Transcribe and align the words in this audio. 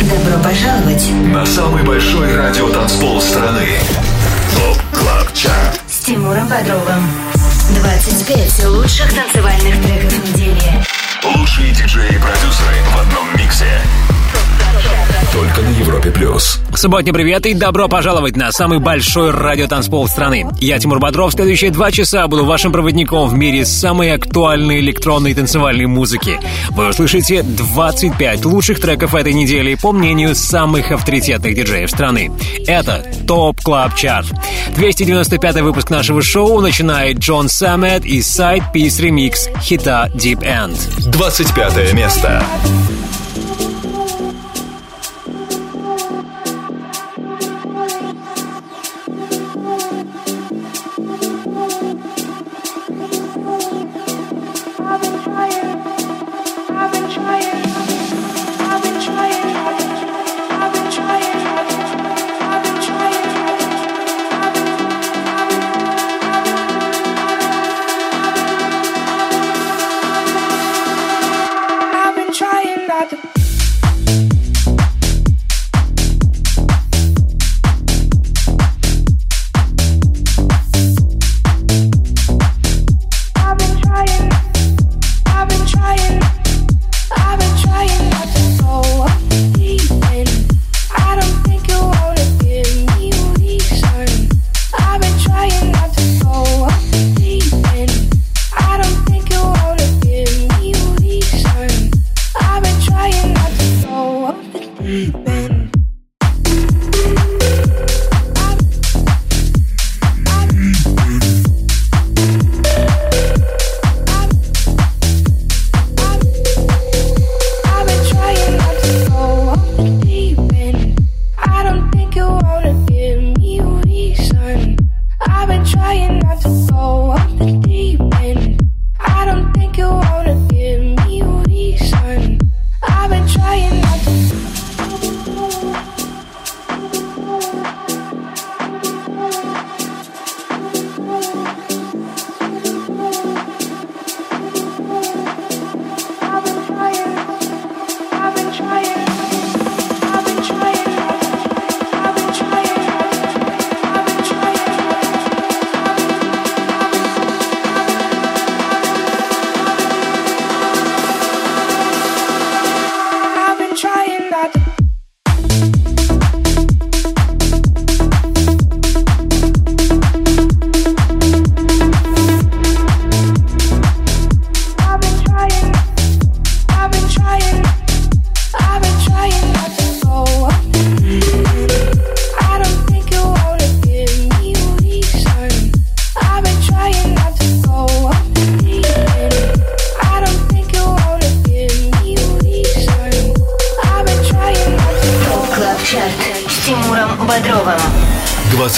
Добро 0.00 0.42
пожаловать 0.42 1.10
на 1.26 1.44
самый 1.44 1.82
большой 1.82 2.34
радиотанцпол 2.34 3.20
страны. 3.20 3.66
ТОП 4.56 4.98
КЛАБ 4.98 5.34
ЧАРТ 5.34 5.80
с 5.86 5.98
Тимуром 5.98 6.48
Бодровым. 6.48 7.06
25 7.74 8.64
лучших 8.68 9.12
танцевальных 9.12 9.82
треков 9.82 10.18
недели. 10.24 10.82
Лучшие 11.36 11.72
диджеи 11.72 12.14
и 12.14 12.18
продюсеры 12.18 12.76
в 12.94 12.98
одном 12.98 13.36
миксе. 13.36 13.82
Только 15.32 15.62
на 15.62 15.68
Европе 15.68 16.10
плюс. 16.10 16.58
Субботний 16.74 17.12
привет 17.12 17.46
и 17.46 17.54
добро 17.54 17.88
пожаловать 17.88 18.36
на 18.36 18.50
самый 18.50 18.78
большой 18.78 19.30
радиотанцпол 19.30 20.08
страны. 20.08 20.46
Я 20.58 20.78
Тимур 20.78 20.98
Бодров. 20.98 21.32
Следующие 21.32 21.70
два 21.70 21.92
часа 21.92 22.26
буду 22.26 22.44
вашим 22.44 22.72
проводником 22.72 23.28
в 23.28 23.34
мире 23.34 23.64
самой 23.64 24.12
актуальной 24.12 24.80
электронной 24.80 25.34
танцевальной 25.34 25.86
музыки. 25.86 26.40
Вы 26.70 26.88
услышите 26.88 27.42
25 27.42 28.44
лучших 28.44 28.80
треков 28.80 29.14
этой 29.14 29.32
недели 29.32 29.76
по 29.76 29.92
мнению 29.92 30.34
самых 30.34 30.90
авторитетных 30.90 31.54
диджеев 31.54 31.90
страны. 31.90 32.32
Это 32.66 33.04
Top 33.26 33.60
Club 33.60 33.94
Chart. 33.94 34.26
295 34.76 35.60
выпуск 35.60 35.90
нашего 35.90 36.22
шоу 36.22 36.60
начинает 36.60 37.18
John 37.18 37.48
Summit 37.48 38.04
и 38.04 38.18
Sidepiece 38.18 39.00
ремикс 39.00 39.60
хита 39.60 40.10
Deep 40.14 40.40
End. 40.40 40.76
25 41.10 41.92
место. 41.92 42.42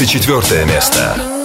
Четвертое 0.06 0.64
место. 0.64 1.41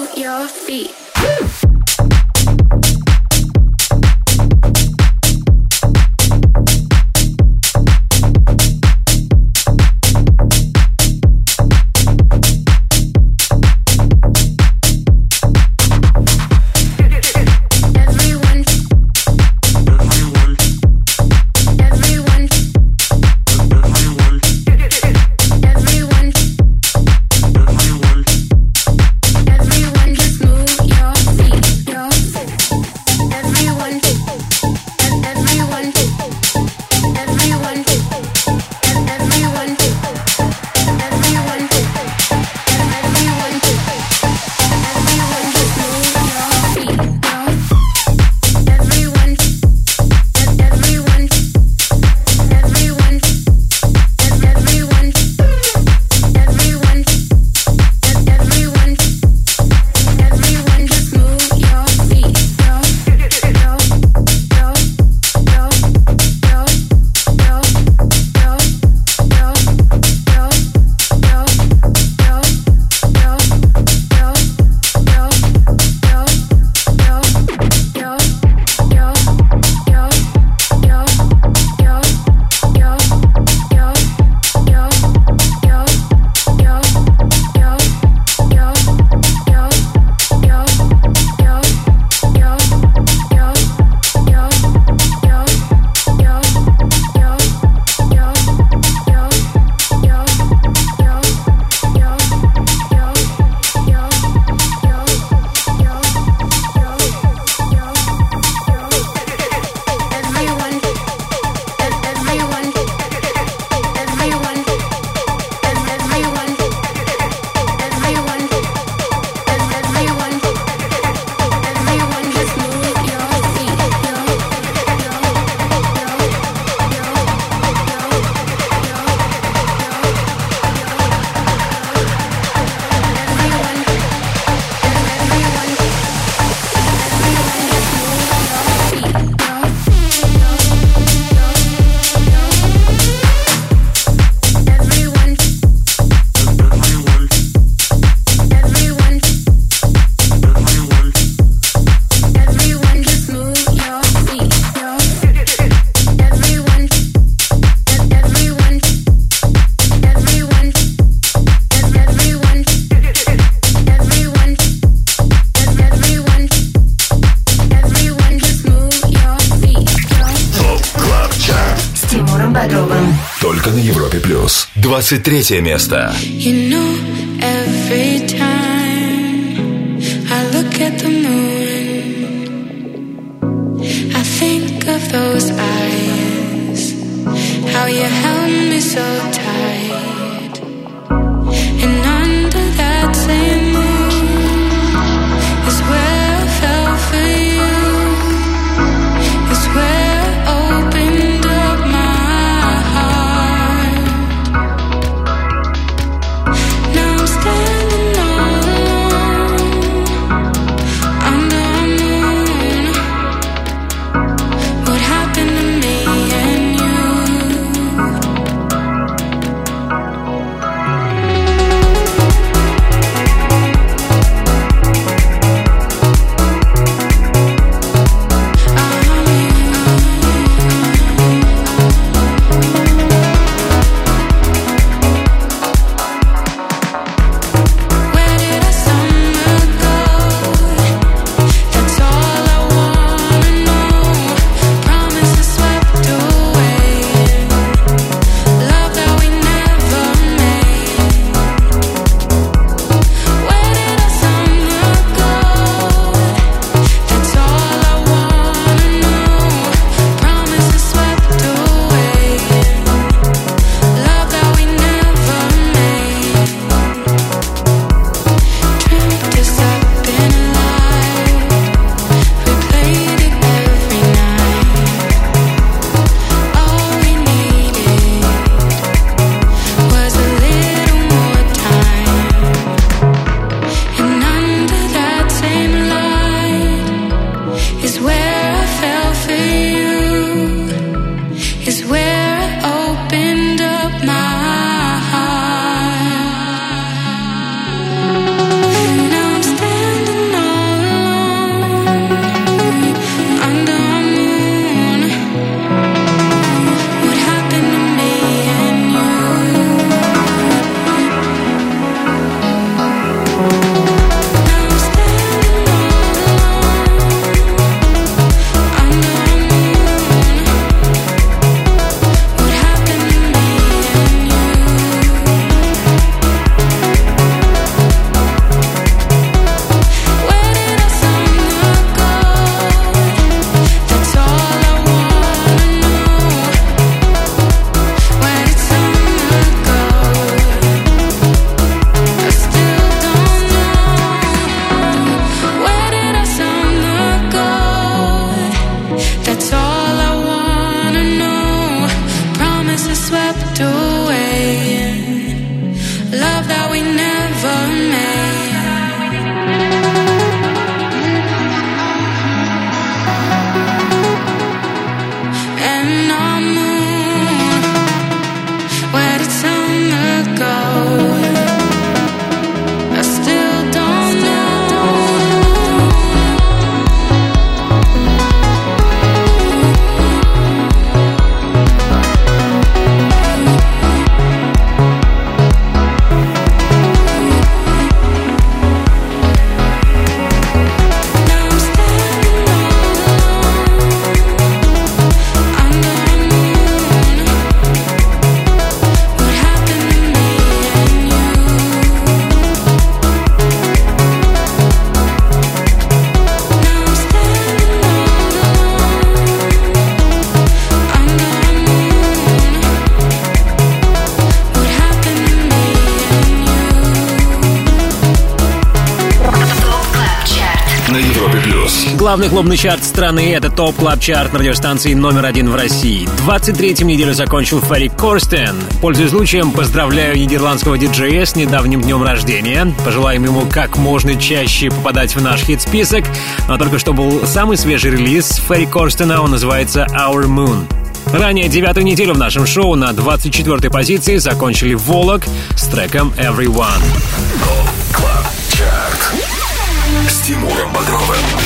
Только 173.48 173.70
на 173.70 173.80
Европе 173.80 174.20
плюс. 174.20 174.68
23 174.76 175.62
место. 175.62 176.14
You 176.22 176.68
know, 176.70 176.98
every 177.40 178.28
time 178.28 180.02
I 180.30 180.44
look 180.52 180.82
at 180.82 181.00
the 181.00 181.08
moon, 181.08 182.28
I 184.14 184.22
think 184.22 184.86
of 184.90 185.02
those 185.14 185.50
eyes, 185.52 186.94
how 187.74 187.86
you 187.88 188.04
held 188.04 188.52
me 188.70 188.82
so 188.82 189.00
tight, 189.32 189.37
swept 353.08 353.62
away 353.62 354.07
Главный 422.18 422.34
клубный 422.34 422.58
чарт 422.58 422.84
страны— 422.84 423.32
это 423.36 423.52
Top 423.52 423.76
Club 423.76 424.00
Chart 424.00 424.34
радиостанции 424.34 424.96
номер 424.96 425.26
один 425.26 425.52
в 425.52 425.56
России. 425.56 426.10
23-м 426.26 426.88
неделю 426.88 427.14
закончил 427.14 427.62
Ферри 427.62 427.90
Корстен. 427.90 428.56
Пользуясь 428.82 429.12
случаем, 429.12 429.52
поздравляю 429.52 430.18
нидерландского 430.18 430.80
диджея 430.80 431.26
с 431.26 431.36
недавним 431.36 431.84
днем 431.84 432.02
рождения. 432.02 432.74
Пожелаем 432.84 433.24
ему 433.24 433.42
как 433.42 433.78
можно 433.78 434.20
чаще 434.20 434.72
попадать 434.72 435.16
в 435.16 435.22
наш 435.22 435.42
хит-список. 435.42 436.06
Но 436.48 436.58
только 436.58 436.80
что 436.80 436.92
был 436.92 437.24
самый 437.28 437.56
свежий 437.56 437.92
релиз 437.92 438.42
Ферри 438.48 438.66
Корстена, 438.66 439.22
он 439.22 439.30
называется 439.30 439.86
Our 439.92 440.26
Moon. 440.26 440.66
Ранее 441.14 441.50
девятую 441.50 441.86
неделю 441.86 442.16
в 442.16 442.18
нашем 442.18 442.48
шоу 442.48 442.74
на 442.74 442.90
24-й 442.94 443.70
позиции 443.70 444.18
закончили 444.18 444.74
Volac 444.74 445.22
с 445.56 445.68
треком 445.68 446.12
Everyone. 446.18 446.82
С 450.10 450.22
Тимуром 450.26 450.74
Бодровым. 450.74 451.37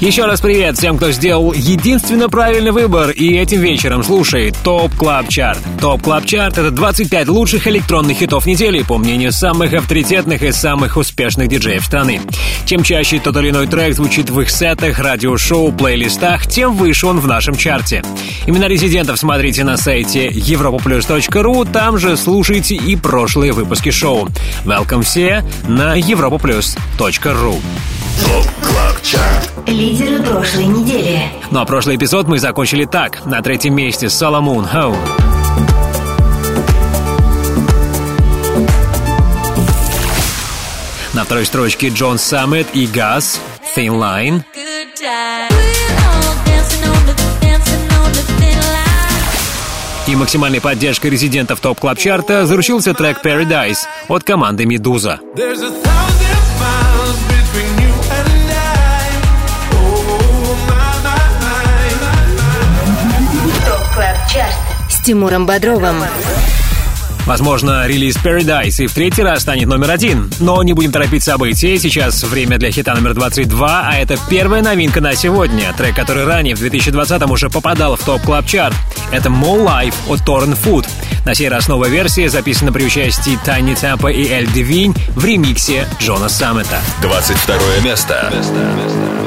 Еще 0.00 0.26
раз 0.26 0.42
привет 0.42 0.76
всем, 0.76 0.98
кто 0.98 1.10
сделал 1.10 1.54
единственно 1.54 2.28
правильный 2.28 2.70
выбор 2.70 3.10
и 3.10 3.34
этим 3.38 3.62
вечером 3.62 4.04
слушает 4.04 4.54
ТОП 4.62 4.94
Клаб 4.94 5.28
Чарт. 5.28 5.58
ТОП 5.80 6.02
Клаб 6.02 6.26
Чарт— 6.26 6.58
это 6.58 6.70
25 6.70 7.28
лучших 7.28 7.66
электронных 7.66 8.18
хитов 8.18 8.44
недели, 8.44 8.82
по 8.82 8.98
мнению 8.98 9.32
самых 9.32 9.72
авторитетных 9.72 10.42
и 10.42 10.52
самых 10.52 10.98
успешных 10.98 11.48
диджеев 11.48 11.82
страны. 11.82 12.20
Чем 12.66 12.82
чаще 12.82 13.18
тот 13.20 13.38
или 13.38 13.48
иной 13.48 13.68
трек 13.68 13.94
звучит 13.94 14.28
в 14.28 14.38
их 14.38 14.50
сетах, 14.50 14.98
радиошоу, 14.98 15.72
плейлистах, 15.72 16.46
тем 16.46 16.76
выше 16.76 17.06
он 17.06 17.18
в 17.18 17.26
нашем 17.26 17.56
чарте. 17.56 18.04
Имена 18.46 18.68
резидентов 18.68 19.18
смотрите 19.18 19.64
на 19.64 19.78
сайте 19.78 20.28
europoplus.ru, 20.28 21.72
там 21.72 21.96
же 21.96 22.18
слушайте 22.18 22.74
и 22.74 22.96
прошлые 22.96 23.52
выпуски 23.52 23.90
шоу. 23.90 24.28
Welcome 24.66 25.04
все 25.04 25.42
на 25.66 25.98
europoplus.ru. 25.98 27.62
Top 28.20 28.46
Club 28.62 29.02
Chart. 29.02 29.55
Лидеры 29.66 30.22
прошлой 30.22 30.66
недели. 30.66 31.22
Ну 31.50 31.58
а 31.60 31.64
прошлый 31.64 31.96
эпизод 31.96 32.28
мы 32.28 32.38
закончили 32.38 32.84
так. 32.84 33.26
На 33.26 33.42
третьем 33.42 33.74
месте 33.74 34.08
Solomun 34.08 34.64
Home. 34.64 34.96
На 41.14 41.24
второй 41.24 41.46
строчке 41.46 41.88
John 41.88 42.18
Summit 42.18 42.68
и 42.74 42.86
Guz 42.86 43.40
Thin 43.76 43.98
Line. 43.98 44.42
И 50.06 50.14
максимальной 50.14 50.60
поддержкой 50.60 51.08
резидентов 51.08 51.58
топ 51.58 51.80
клаб 51.80 51.98
чарта 51.98 52.46
заручился 52.46 52.94
трек 52.94 53.18
Paradise 53.24 53.80
от 54.06 54.22
команды 54.22 54.64
Медуза. 54.64 55.18
Тимуром 65.06 65.46
Бодровым. 65.46 66.02
Возможно, 67.26 67.86
релиз 67.86 68.16
Paradise 68.16 68.82
и 68.82 68.86
в 68.88 68.92
третий 68.92 69.22
раз 69.22 69.42
станет 69.42 69.68
номер 69.68 69.92
один. 69.92 70.28
Но 70.40 70.60
не 70.64 70.72
будем 70.72 70.90
торопить 70.90 71.22
события. 71.22 71.78
Сейчас 71.78 72.24
время 72.24 72.58
для 72.58 72.72
хита 72.72 72.92
номер 72.92 73.14
22, 73.14 73.88
а 73.88 73.94
это 73.94 74.18
первая 74.28 74.62
новинка 74.62 75.00
на 75.00 75.14
сегодня. 75.14 75.72
Трек, 75.74 75.94
который 75.94 76.24
ранее 76.24 76.56
в 76.56 76.60
2020-м 76.60 77.30
уже 77.30 77.48
попадал 77.50 77.94
в 77.94 78.02
топ 78.02 78.20
клаб 78.22 78.46
чарт 78.46 78.74
Это 79.12 79.28
More 79.28 79.64
Life 79.64 79.94
от 80.08 80.18
Torrent 80.22 80.58
Food. 80.60 80.88
На 81.24 81.36
сей 81.36 81.48
раз 81.48 81.68
новая 81.68 81.88
версия 81.88 82.28
записана 82.28 82.72
при 82.72 82.84
участии 82.84 83.38
Тайни 83.44 83.76
Тампа 83.76 84.08
и 84.08 84.28
Эль 84.28 84.50
Девинь 84.50 84.92
в 85.14 85.24
ремиксе 85.24 85.86
Джона 86.00 86.28
Саммета. 86.28 86.80
22 87.00 87.56
место. 87.84 88.32
ТОП 88.32 89.25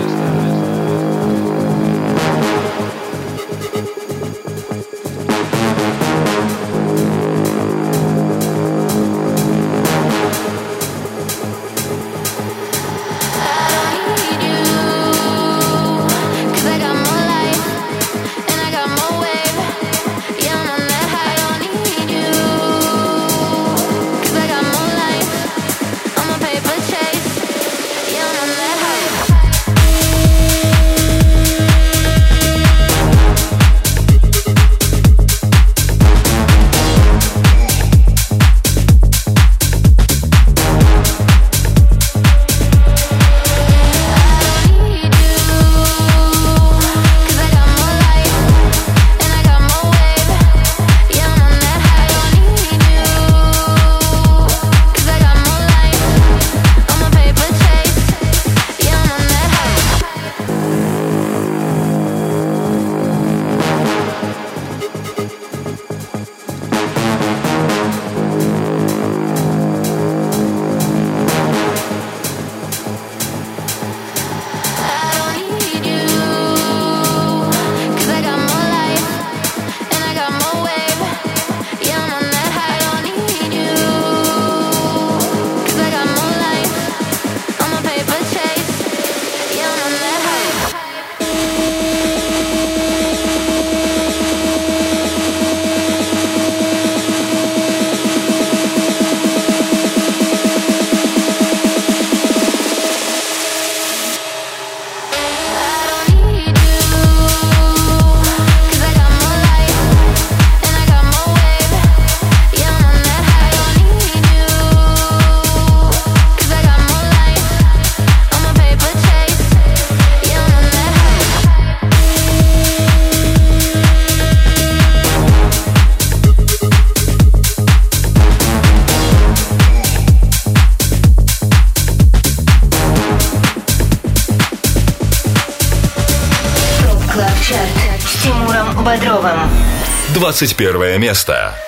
21 140.71 140.99
место. 140.99 141.58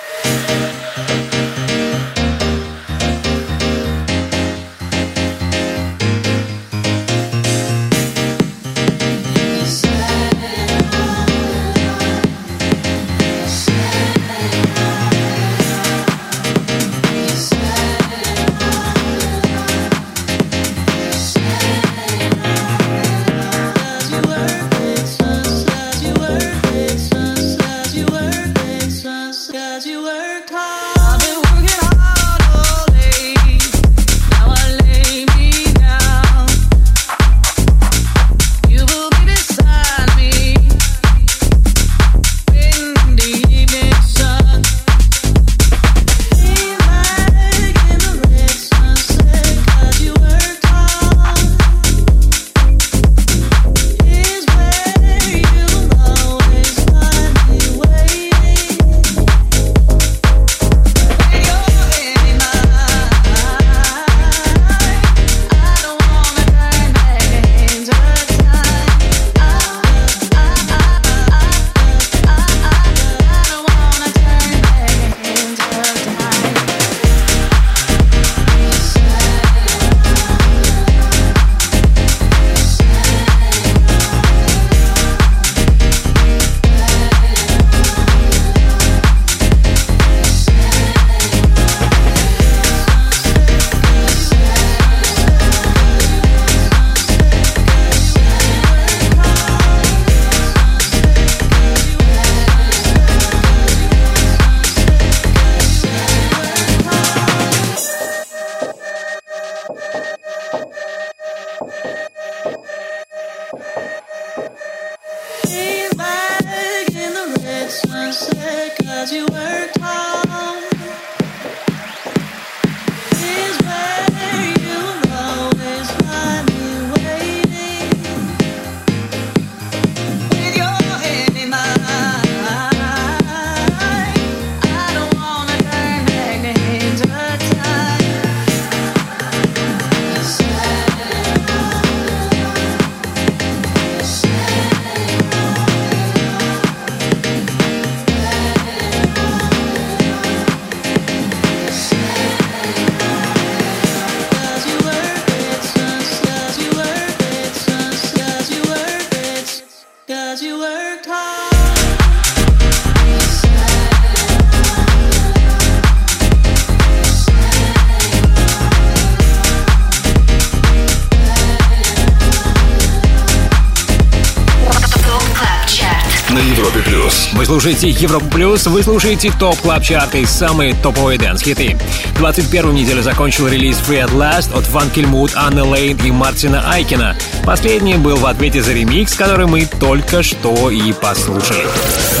Слушаете 177.72 178.02
Европу 178.02 178.26
Плюс, 178.26 178.66
вы 178.66 178.82
слушаете 178.82 179.32
Top 179.38 179.56
Club 179.56 179.82
Chart 179.82 180.14
ы 180.14 180.20
и 180.20 180.26
самые 180.26 180.74
топовые 180.74 181.18
dance 181.18 181.42
-хиты. 181.42 181.76
21 182.16 182.74
неделю 182.74 183.02
закончил 183.02 183.48
релиз 183.48 183.80
Free 183.88 184.04
at 184.04 184.14
Last 184.14 184.56
от 184.56 184.68
Ван 184.70 184.90
Кельмут, 184.90 185.32
Анны 185.34 185.62
Лейн 185.62 185.98
и 186.04 186.10
Мартина 186.10 186.62
Айкина. 186.70 187.16
Последний 187.44 187.96
был 187.96 188.16
в 188.16 188.26
ответе 188.26 188.62
за 188.62 188.72
ремикс, 188.72 189.14
который 189.14 189.46
мы 189.46 189.66
только 189.80 190.22
что 190.22 190.70
и 190.70 190.92
послушали. 190.92 191.66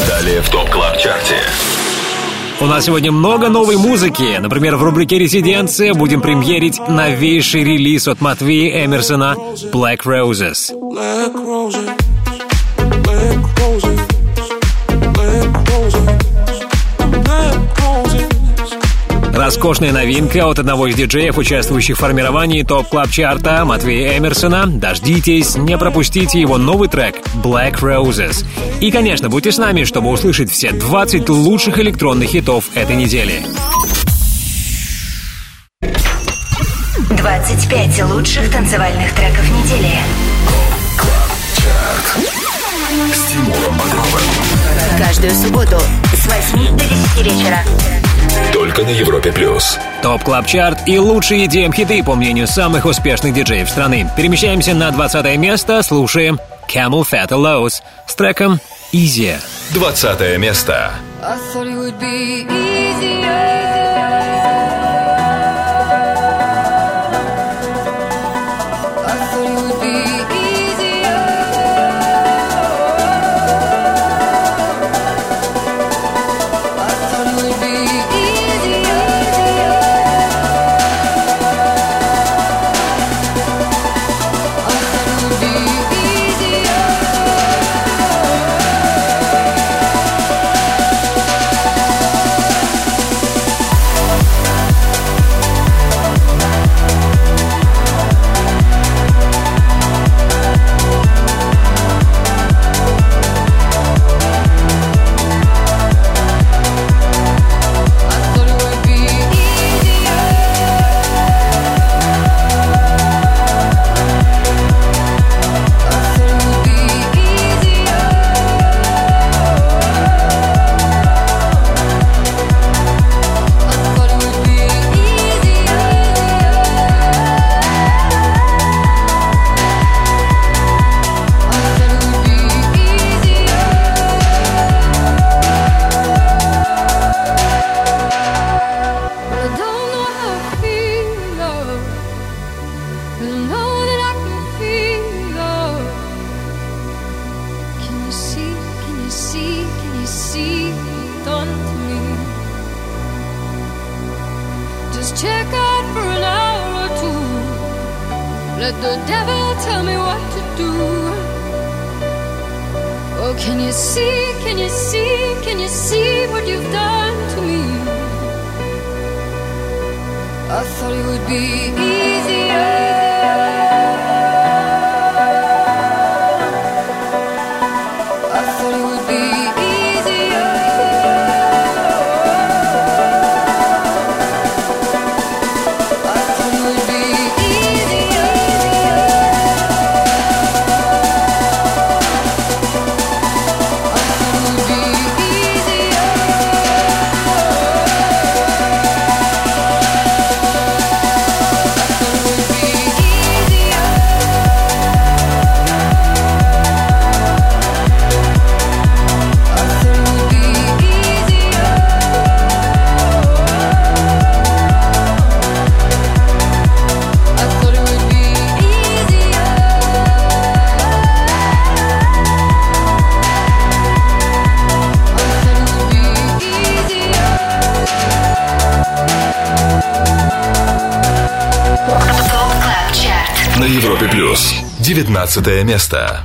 Далее 0.08 0.40
в 0.40 0.48
Top 0.48 0.70
Club 0.70 0.98
Chart 0.98 1.25
е. 1.25 1.36
У 2.60 2.66
нас 2.66 2.84
сегодня 2.84 3.10
много 3.12 3.48
новой 3.48 3.76
музыки. 3.76 4.38
Например, 4.38 4.76
в 4.76 4.82
рубрике 4.82 5.18
«Резиденция» 5.18 5.94
будем 5.94 6.20
премьерить 6.20 6.78
новейший 6.88 7.64
релиз 7.64 8.08
от 8.08 8.20
Матвея 8.20 8.86
Эмерсона 8.86 9.34
«Black 9.72 10.02
Roses». 10.04 10.70
Роскошная 19.62 19.92
новинка 19.92 20.48
от 20.50 20.58
одного 20.58 20.88
из 20.88 20.96
диджеев, 20.96 21.38
участвующих 21.38 21.96
в 21.96 22.00
формировании 22.00 22.64
топ-клаб-чарта 22.64 23.64
Матвея 23.64 24.18
Эмерсона. 24.18 24.66
Дождитесь, 24.66 25.54
не 25.54 25.78
пропустите 25.78 26.40
его 26.40 26.58
новый 26.58 26.88
трек 26.88 27.14
«Black 27.44 27.74
Roses». 27.78 28.44
И, 28.80 28.90
конечно, 28.90 29.28
будьте 29.28 29.52
с 29.52 29.58
нами, 29.58 29.84
чтобы 29.84 30.08
услышать 30.08 30.50
все 30.50 30.72
20 30.72 31.28
лучших 31.28 31.78
электронных 31.78 32.30
хитов 32.30 32.64
этой 32.74 32.96
недели. 32.96 33.40
25 37.10 38.02
лучших 38.10 38.50
танцевальных 38.50 39.12
треков 39.12 39.48
недели. 39.48 39.92
Каждую 44.98 45.30
субботу 45.30 45.78
с 46.14 46.26
8 46.52 46.76
до 46.76 46.84
10 46.84 47.32
вечера 47.32 47.58
только 48.52 48.82
на 48.82 48.90
Европе 48.90 49.32
плюс. 49.32 49.78
Top 50.02 50.22
Club 50.22 50.46
Chart 50.46 50.86
и 50.86 50.98
лучшие 50.98 51.46
EDM 51.46 51.74
хиты, 51.74 52.02
по 52.02 52.14
мнению 52.14 52.46
самых 52.46 52.84
успешных 52.84 53.34
диджеев 53.34 53.68
страны. 53.68 54.08
Перемещаемся 54.16 54.74
на 54.74 54.90
20 54.90 55.36
место, 55.38 55.82
слушаем 55.82 56.38
CamelPhat, 56.68 57.28
LOWES 57.28 57.82
с 58.06 58.14
треком 58.14 58.60
Easier. 58.92 59.40
20 59.72 60.38
место. 60.38 60.92
I 61.22 61.36
thought 61.52 61.66
it 61.66 61.76
would 61.76 61.98
be 61.98 62.46
easier. 62.48 63.61
19 234.82 235.62
место. 235.62 236.24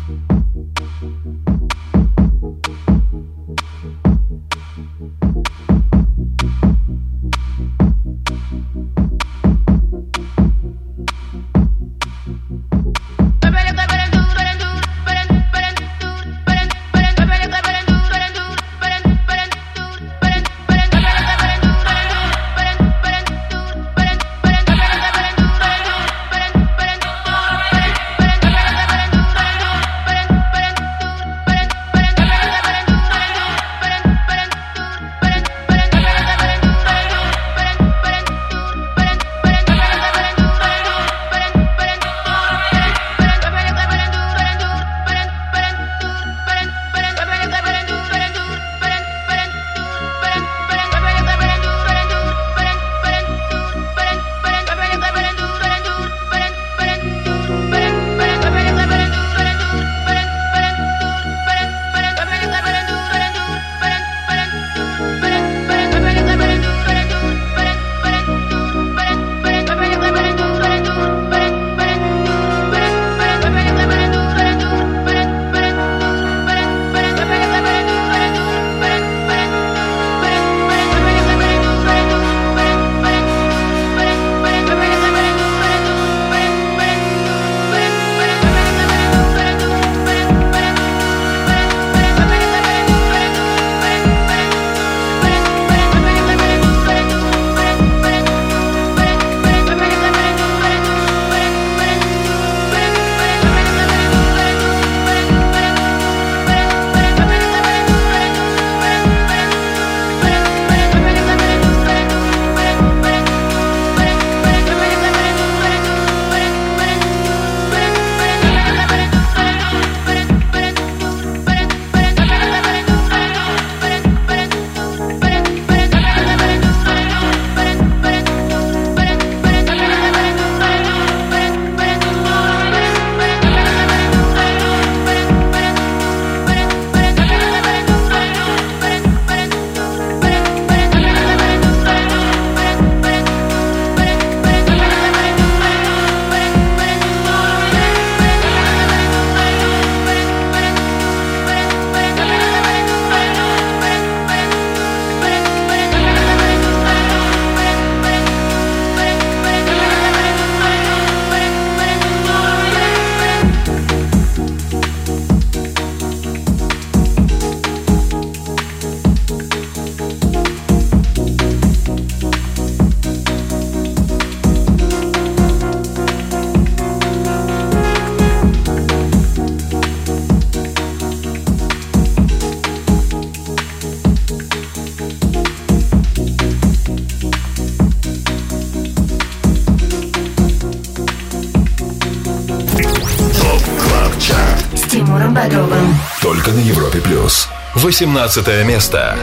18 197.87 198.65
место. 198.65 199.15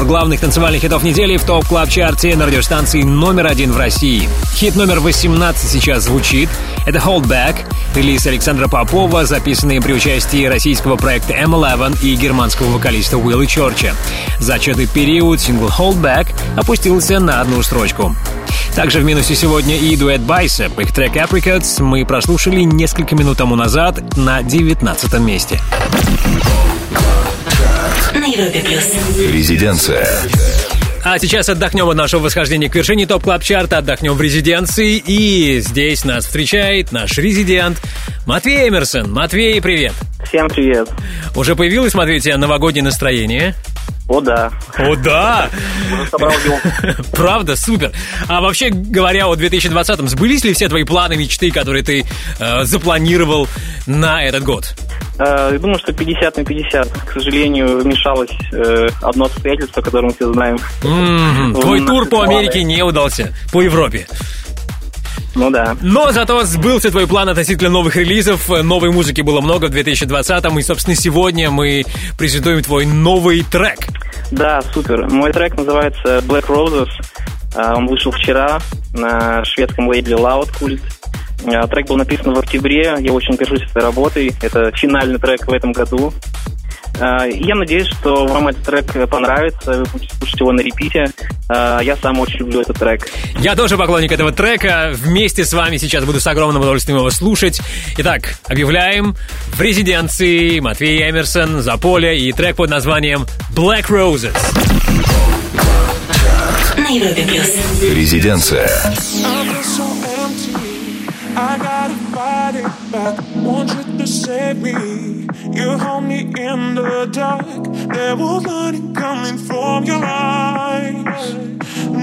Обзор 0.00 0.08
главных 0.08 0.40
танцевальных 0.40 0.80
хитов 0.80 1.02
недели 1.02 1.36
в 1.36 1.44
Top 1.44 1.66
Club 1.66 1.90
Chart 1.90 2.27
е 2.27 2.34
на 2.34 2.46
радиостанции 2.46 3.02
номер 3.02 3.46
один 3.48 3.70
в 3.70 3.76
России. 3.76 4.30
Хит 4.54 4.74
номер 4.74 5.00
18 5.00 5.68
сейчас 5.68 6.04
звучит. 6.04 6.48
Это 6.86 7.00
Hold 7.00 7.24
Back, 7.24 7.56
релиз 7.94 8.26
Александра 8.26 8.66
Попова, 8.66 9.26
записанный 9.26 9.78
при 9.82 9.92
участии 9.92 10.46
российского 10.46 10.96
проекта 10.96 11.34
M11 11.34 12.02
и 12.02 12.16
германского 12.16 12.70
вокалиста 12.70 13.18
Уилла 13.18 13.46
Чёрча. 13.46 13.94
За 14.38 14.54
отчетный 14.54 14.86
период 14.86 15.38
сингл 15.38 15.66
Hold 15.66 16.00
Back 16.00 16.28
опустился 16.56 17.20
на 17.20 17.42
одну 17.42 17.62
строчку. 17.62 18.16
Также 18.74 19.00
в 19.00 19.04
минусе 19.04 19.34
сегодня 19.34 19.76
и 19.76 19.96
дуэт 19.96 20.22
Bicep. 20.22 20.80
Их 20.82 20.92
трек 20.92 21.14
Apricots 21.16 21.82
мы 21.82 22.06
прослушали 22.06 22.62
несколько 22.62 23.14
минут 23.16 23.36
тому 23.36 23.54
назад 23.54 24.16
на 24.16 24.42
19 24.42 25.18
месте. 25.18 25.60
На 28.20 28.26
Европе 28.26 28.60
плюс. 28.60 28.84
Резиденция. 29.32 30.06
А 31.02 31.18
сейчас 31.18 31.48
отдохнем 31.48 31.88
от 31.88 31.96
нашего 31.96 32.20
восхождения 32.20 32.68
к 32.68 32.74
вершине 32.74 33.06
топ 33.06 33.22
клаб 33.22 33.42
чарта 33.42 33.78
отдохнем 33.78 34.12
в 34.12 34.20
резиденции. 34.20 34.98
И 34.98 35.58
здесь 35.60 36.04
нас 36.04 36.26
встречает 36.26 36.92
наш 36.92 37.16
резидент 37.16 37.80
Матвей 38.26 38.68
Эмерсон. 38.68 39.10
Матвей, 39.10 39.58
привет. 39.62 39.94
Всем 40.28 40.50
привет. 40.50 40.90
Уже 41.34 41.56
появилось, 41.56 41.94
Матвей, 41.94 42.18
у 42.18 42.20
тебя 42.20 42.36
новогоднее 42.36 42.84
настроение? 42.84 43.54
О, 44.06 44.20
да. 44.20 44.52
О, 44.76 44.94
да! 44.96 45.48
Правда, 47.12 47.56
супер. 47.56 47.90
А 48.28 48.42
вообще 48.42 48.68
говоря 48.68 49.28
о 49.28 49.34
2020-м, 49.34 50.08
сбылись 50.08 50.44
ли 50.44 50.52
все 50.52 50.68
твои 50.68 50.84
планы, 50.84 51.16
мечты, 51.16 51.50
которые 51.50 51.82
ты 51.82 52.04
э, 52.38 52.64
запланировал 52.64 53.48
на 53.86 54.22
этот 54.22 54.44
год? 54.44 54.74
Э, 55.20 55.58
Думаю, 55.58 55.78
что 55.78 55.92
50 55.92 56.38
на 56.38 56.44
50. 56.44 56.88
К 56.88 57.12
сожалению, 57.12 57.82
вмешалось 57.82 58.30
э, 58.52 58.88
одно 59.02 59.26
обстоятельство, 59.26 59.82
которое 59.82 60.06
мы 60.06 60.14
все 60.14 60.32
знаем. 60.32 60.58
Твой 60.80 61.84
тур 61.84 62.06
по. 62.08 62.22
Америке 62.22 62.62
не 62.62 62.82
удался, 62.82 63.34
по 63.52 63.60
Европе. 63.60 64.06
Ну 65.34 65.50
да. 65.50 65.76
Но 65.80 66.10
зато 66.10 66.42
сбылся 66.44 66.90
твой 66.90 67.06
план 67.06 67.28
относительно 67.28 67.70
новых 67.70 67.96
релизов. 67.96 68.48
Новой 68.48 68.90
музыки 68.90 69.20
было 69.20 69.40
много 69.40 69.66
в 69.66 69.70
2020-м. 69.70 70.58
И, 70.58 70.62
собственно, 70.62 70.96
сегодня 70.96 71.50
мы 71.50 71.84
презентуем 72.18 72.62
твой 72.62 72.86
новый 72.86 73.42
трек. 73.42 73.78
Да, 74.30 74.60
супер. 74.72 75.08
Мой 75.08 75.32
трек 75.32 75.56
называется 75.56 76.18
Black 76.26 76.46
Roses. 76.46 76.88
А, 77.54 77.74
Он 77.76 77.86
вышел 77.86 78.10
вчера 78.12 78.58
на 78.94 79.44
шведском 79.44 79.88
лейбле 79.88 80.16
Loud 80.16 80.48
Cult. 80.60 80.80
А, 81.46 81.66
Трек 81.66 81.86
был 81.88 81.96
написан 81.96 82.34
в 82.34 82.38
октябре. 82.38 82.96
Я 83.00 83.12
очень 83.12 83.34
горжусь 83.34 83.62
этой 83.62 83.82
работой. 83.82 84.32
Это 84.42 84.70
финальный 84.76 85.18
трек 85.18 85.46
в 85.46 85.52
этом 85.52 85.72
году. 85.72 86.12
А, 87.00 87.24
Я 87.26 87.54
надеюсь, 87.54 87.86
что 87.86 88.26
вам 88.26 88.48
этот 88.48 88.64
трек 88.64 89.08
понравится. 89.08 89.72
Вы 89.72 89.84
будете 89.92 90.14
слушать 90.16 90.40
его 90.40 90.52
на 90.52 90.60
репите. 90.60 91.06
А, 91.48 91.80
Я 91.80 91.96
сам 91.96 92.18
очень 92.20 92.40
люблю 92.40 92.60
этот 92.60 92.78
трек. 92.78 93.08
Я 93.38 93.54
тоже 93.56 93.76
поклонник 93.78 94.12
этого 94.12 94.32
трека. 94.32 94.90
Вместе 94.94 95.44
с 95.44 95.52
вами 95.52 95.76
сейчас 95.78 96.04
буду 96.04 96.20
с 96.20 96.26
огромным 96.26 96.60
удовольствием 96.60 96.98
его 96.98 97.10
слушать. 97.10 97.60
Итак, 97.98 98.38
объявляем 98.46 99.16
в 99.54 99.60
резиденции 99.60 100.60
Матвей 100.60 101.08
Эмерсон, 101.08 101.62
Заполе 101.62 102.18
и 102.18 102.32
трек 102.32 102.56
под 102.56 102.70
названием 102.70 103.26
Black 103.54 103.86
Roses. 103.88 104.36
Резиденция. 107.82 108.68
I. 111.36 111.54
I 111.54 111.58
gotta 111.58 111.94
fight 111.94 112.54
it 112.56 112.92
back. 112.92 113.18
Want 113.36 113.70
you 113.74 113.98
to 113.98 114.06
save 114.06 114.58
me. 114.62 115.26
You 115.52 115.78
hold 115.78 116.04
me 116.04 116.20
in 116.20 116.74
the 116.74 117.08
dark. 117.10 117.46
There 117.92 118.16
was 118.16 118.46
light 118.46 118.80
coming 118.94 119.38
from 119.38 119.84
your 119.84 120.04
eyes. 120.04 121.34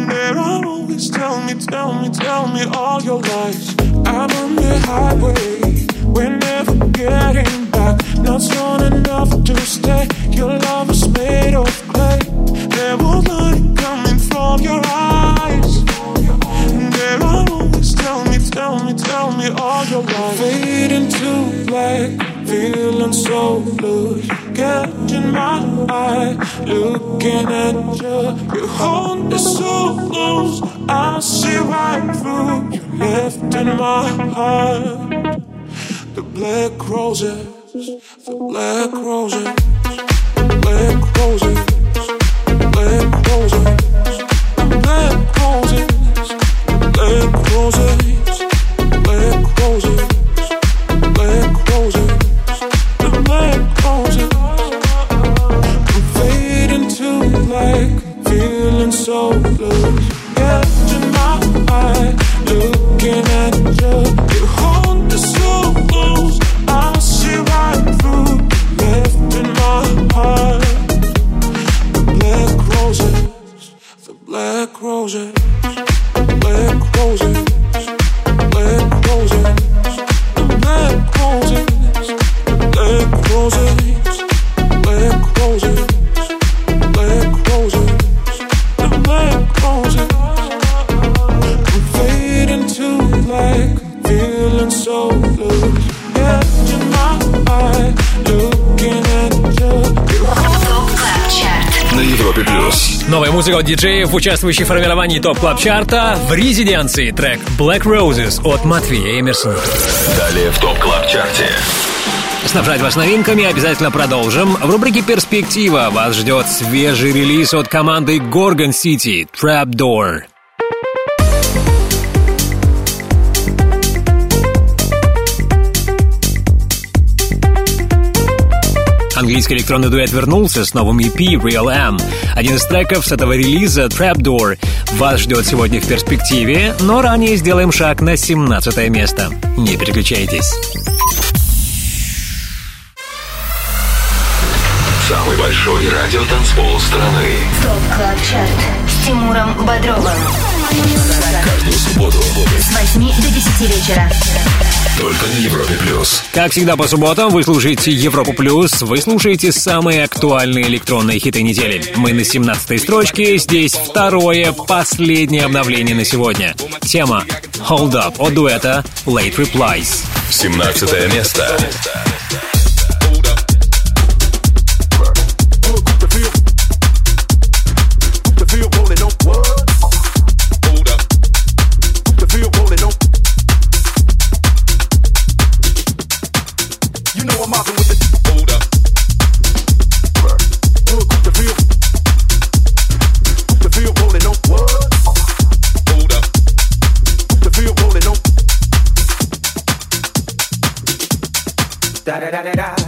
There 0.10 0.38
are 0.38 0.66
always 0.66 1.10
tell 1.10 1.42
me, 1.44 1.54
tell 1.56 1.94
me, 1.94 2.10
tell 2.10 2.48
me 2.48 2.64
all 2.74 3.02
your 3.02 3.22
lies. 3.22 3.76
I'm 4.06 4.32
on 4.32 4.56
the 4.56 4.80
highway. 4.86 5.86
We're 6.04 6.36
never 6.38 6.76
getting 6.90 7.66
back. 7.72 8.02
Not 8.20 8.42
strong 8.42 8.82
enough 8.82 9.30
to 9.44 9.56
stay. 9.62 10.08
Your 10.30 10.58
love 10.60 10.90
is 10.90 11.08
made 11.10 11.54
of 11.56 11.70
clay. 11.88 12.20
There 12.76 12.98
was 12.98 13.28
light 13.28 13.78
coming 13.78 14.20
from 14.20 14.62
your 14.62 14.82
eyes. 14.86 15.86
There 15.86 17.24
always 17.24 17.57
tell 18.58 18.84
me, 18.84 18.94
tell 18.94 19.32
me, 19.38 19.48
all 19.62 19.86
your 19.86 20.02
life. 20.02 20.40
Fade 20.40 20.92
into 20.92 21.66
black, 21.68 22.10
feeling 22.48 23.14
so 23.14 23.62
blue. 23.78 24.22
Catching 24.56 25.32
my 25.32 25.58
eye, 25.90 26.34
looking 26.66 27.48
at 27.66 27.76
you. 28.02 28.20
You 28.56 28.68
hold 28.80 29.30
me 29.32 29.38
so 29.38 29.74
close, 30.10 30.56
I 30.90 31.20
see 31.20 31.58
right 31.58 32.06
through. 32.22 32.58
You 32.76 32.84
left 32.98 33.56
in 33.62 33.68
my 33.78 34.08
heart 34.36 35.42
the 36.16 36.24
black 36.38 36.74
roses, 36.90 37.46
the 38.26 38.36
black 38.52 38.92
roses, 38.92 39.50
the 40.36 40.46
black 40.64 41.00
roses, 41.18 41.60
black 42.74 43.10
roses, 43.28 43.68
black 43.68 43.98
roses, 44.18 44.68
black 44.84 45.18
roses, 45.42 45.88
black 46.98 48.27
so 59.08 59.30
close. 59.56 60.00
Get 60.36 60.64
to 60.90 61.00
my 61.14 61.40
eye. 61.70 62.27
Музыка 103.48 103.60
от 103.60 103.66
диджеев, 103.66 104.14
участвующих 104.14 104.66
в 104.66 104.68
формировании 104.68 105.20
Top 105.20 105.40
Club 105.40 105.58
Chart 105.58 106.10
а 106.10 106.20
в 106.28 106.34
резиденции. 106.34 107.12
Трек 107.12 107.40
Black 107.58 107.84
Roses 107.84 108.42
от 108.44 108.66
Матвея 108.66 109.22
Эмерсона. 109.22 109.56
Далее 110.18 110.52
в 110.52 110.60
Top 110.60 110.78
Club 110.80 111.08
Chart 111.08 111.37
е. 111.37 111.48
Снабжать 112.46 112.82
вас 112.82 112.98
новинками 112.98 113.46
обязательно 113.46 113.90
продолжим. 113.90 114.56
В 114.56 114.70
рубрике 114.70 115.02
«Перспектива» 115.02 115.88
вас 115.92 116.16
ждет 116.16 116.48
свежий 116.48 117.14
релиз 117.14 117.54
от 117.54 117.70
команды 117.70 118.18
Gorgon 118.18 118.72
City 118.72 119.26
Trapdoor. 119.34 120.24
Английский 129.28 129.56
электронный 129.56 129.90
дуэт 129.90 130.10
вернулся 130.14 130.64
с 130.64 130.74
новым 130.74 131.00
EP 131.00 131.34
Realm. 131.34 131.98
Один 132.34 132.56
из 132.56 132.64
треков 132.64 133.06
с 133.06 133.12
этого 133.12 133.34
релиза 133.34 133.88
Trapdoor 133.88 134.58
вас 134.94 135.20
ждет 135.20 135.46
сегодня 135.46 135.82
в 135.82 135.86
перспективе, 135.86 136.74
но 136.80 137.02
ранее 137.02 137.36
сделаем 137.36 137.74
шаг 137.74 138.00
на 138.00 138.16
17 138.16 138.90
место. 138.90 139.30
Не 139.58 139.76
переключайтесь. 139.76 140.50
Самый 145.10 145.38
большой 145.38 145.90
радиотанцпол 145.90 146.80
страны. 146.80 147.26
Top 147.64 147.98
Club 147.98 148.18
Chart 148.32 148.90
с 148.90 149.06
Тимуром 149.06 149.54
Бодровым. 149.66 150.57
Каждую 150.70 151.78
субботу 151.78 152.18
С 152.60 152.96
8 152.96 153.22
до 153.22 153.30
10 153.30 153.62
вечера. 153.62 154.12
только 155.00 155.26
на 155.28 155.38
Европе 155.38 155.74
плюс. 155.80 156.24
Как 156.34 156.52
всегда 156.52 156.76
по 156.76 156.88
субботам 156.88 157.30
вы 157.30 157.44
слушаете 157.44 157.92
Европу 157.92 158.34
Плюс, 158.34 158.82
вы 158.82 158.98
слушаете 159.00 159.52
самые 159.54 160.04
актуальные 160.04 160.68
электронные 160.68 161.20
хиты 161.20 161.42
недели. 161.42 161.82
Мы 161.96 162.12
на 162.14 162.26
17 162.26 162.82
строчке, 162.82 163.38
здесь 163.38 163.76
второе, 163.76 164.52
последнее 164.52 165.46
обновление 165.46 165.96
на 165.96 166.04
сегодня. 166.04 166.54
Тема 166.82 167.24
Hold 167.70 167.94
Up 167.94 168.16
от 168.18 168.34
дуэта 168.34 168.84
Late 169.06 169.36
Replies. 169.38 170.04
17 170.32 171.14
место. 171.14 171.58
da 202.08 202.20
da 202.20 202.32
da 202.32 202.42
da 202.42 202.54
da. 202.54 202.87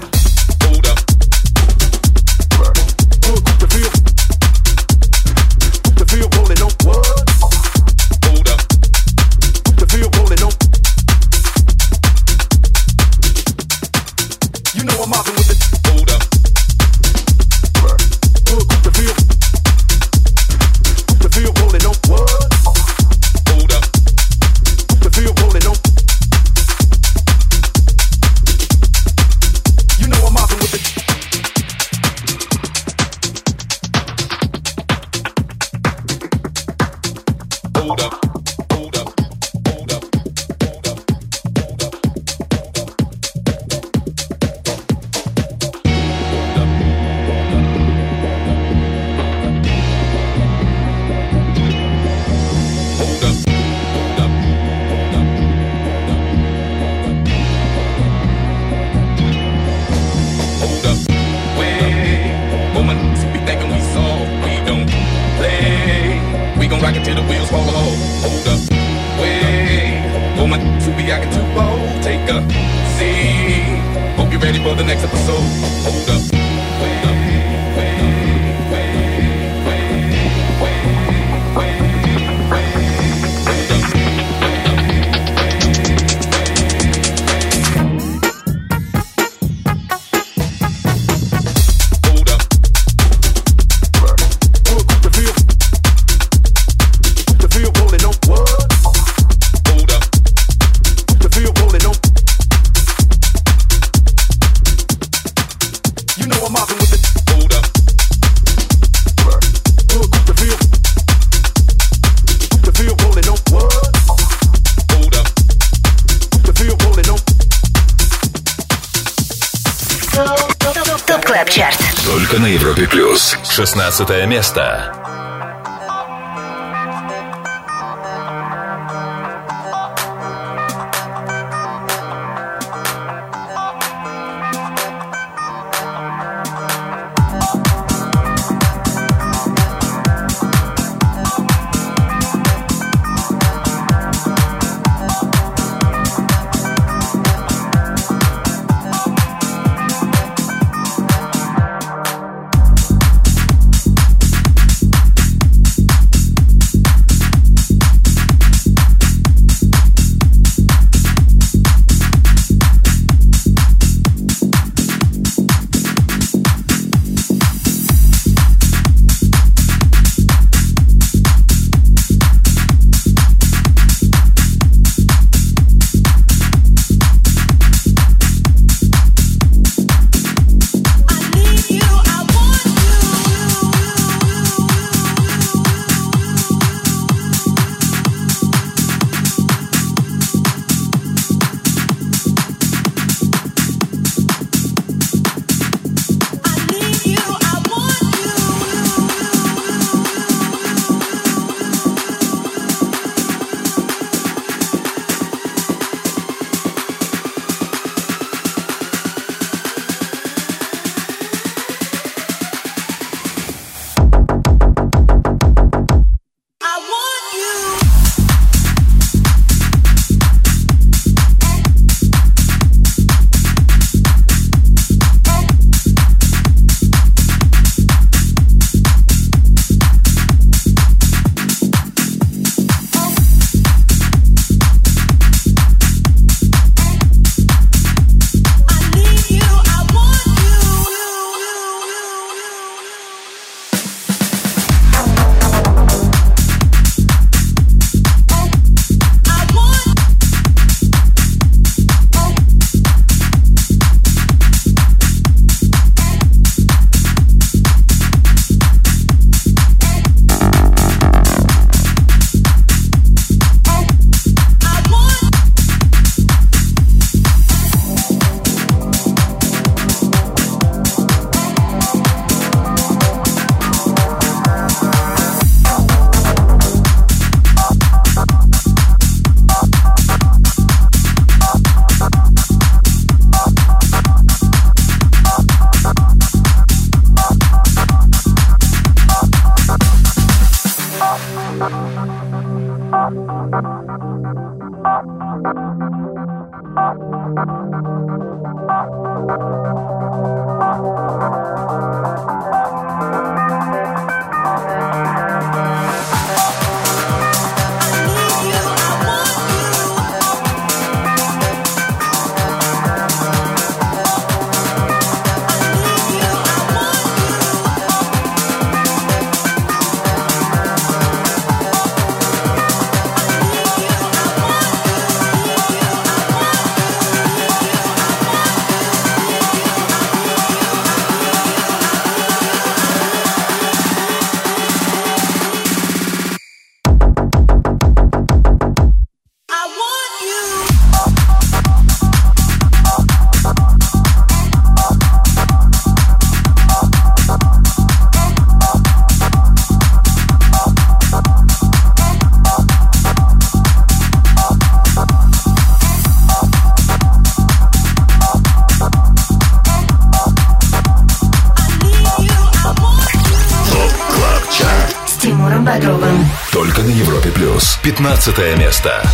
16 123.60 124.26
место. 124.26 124.99
15 368.32 368.60
место. 368.60 369.09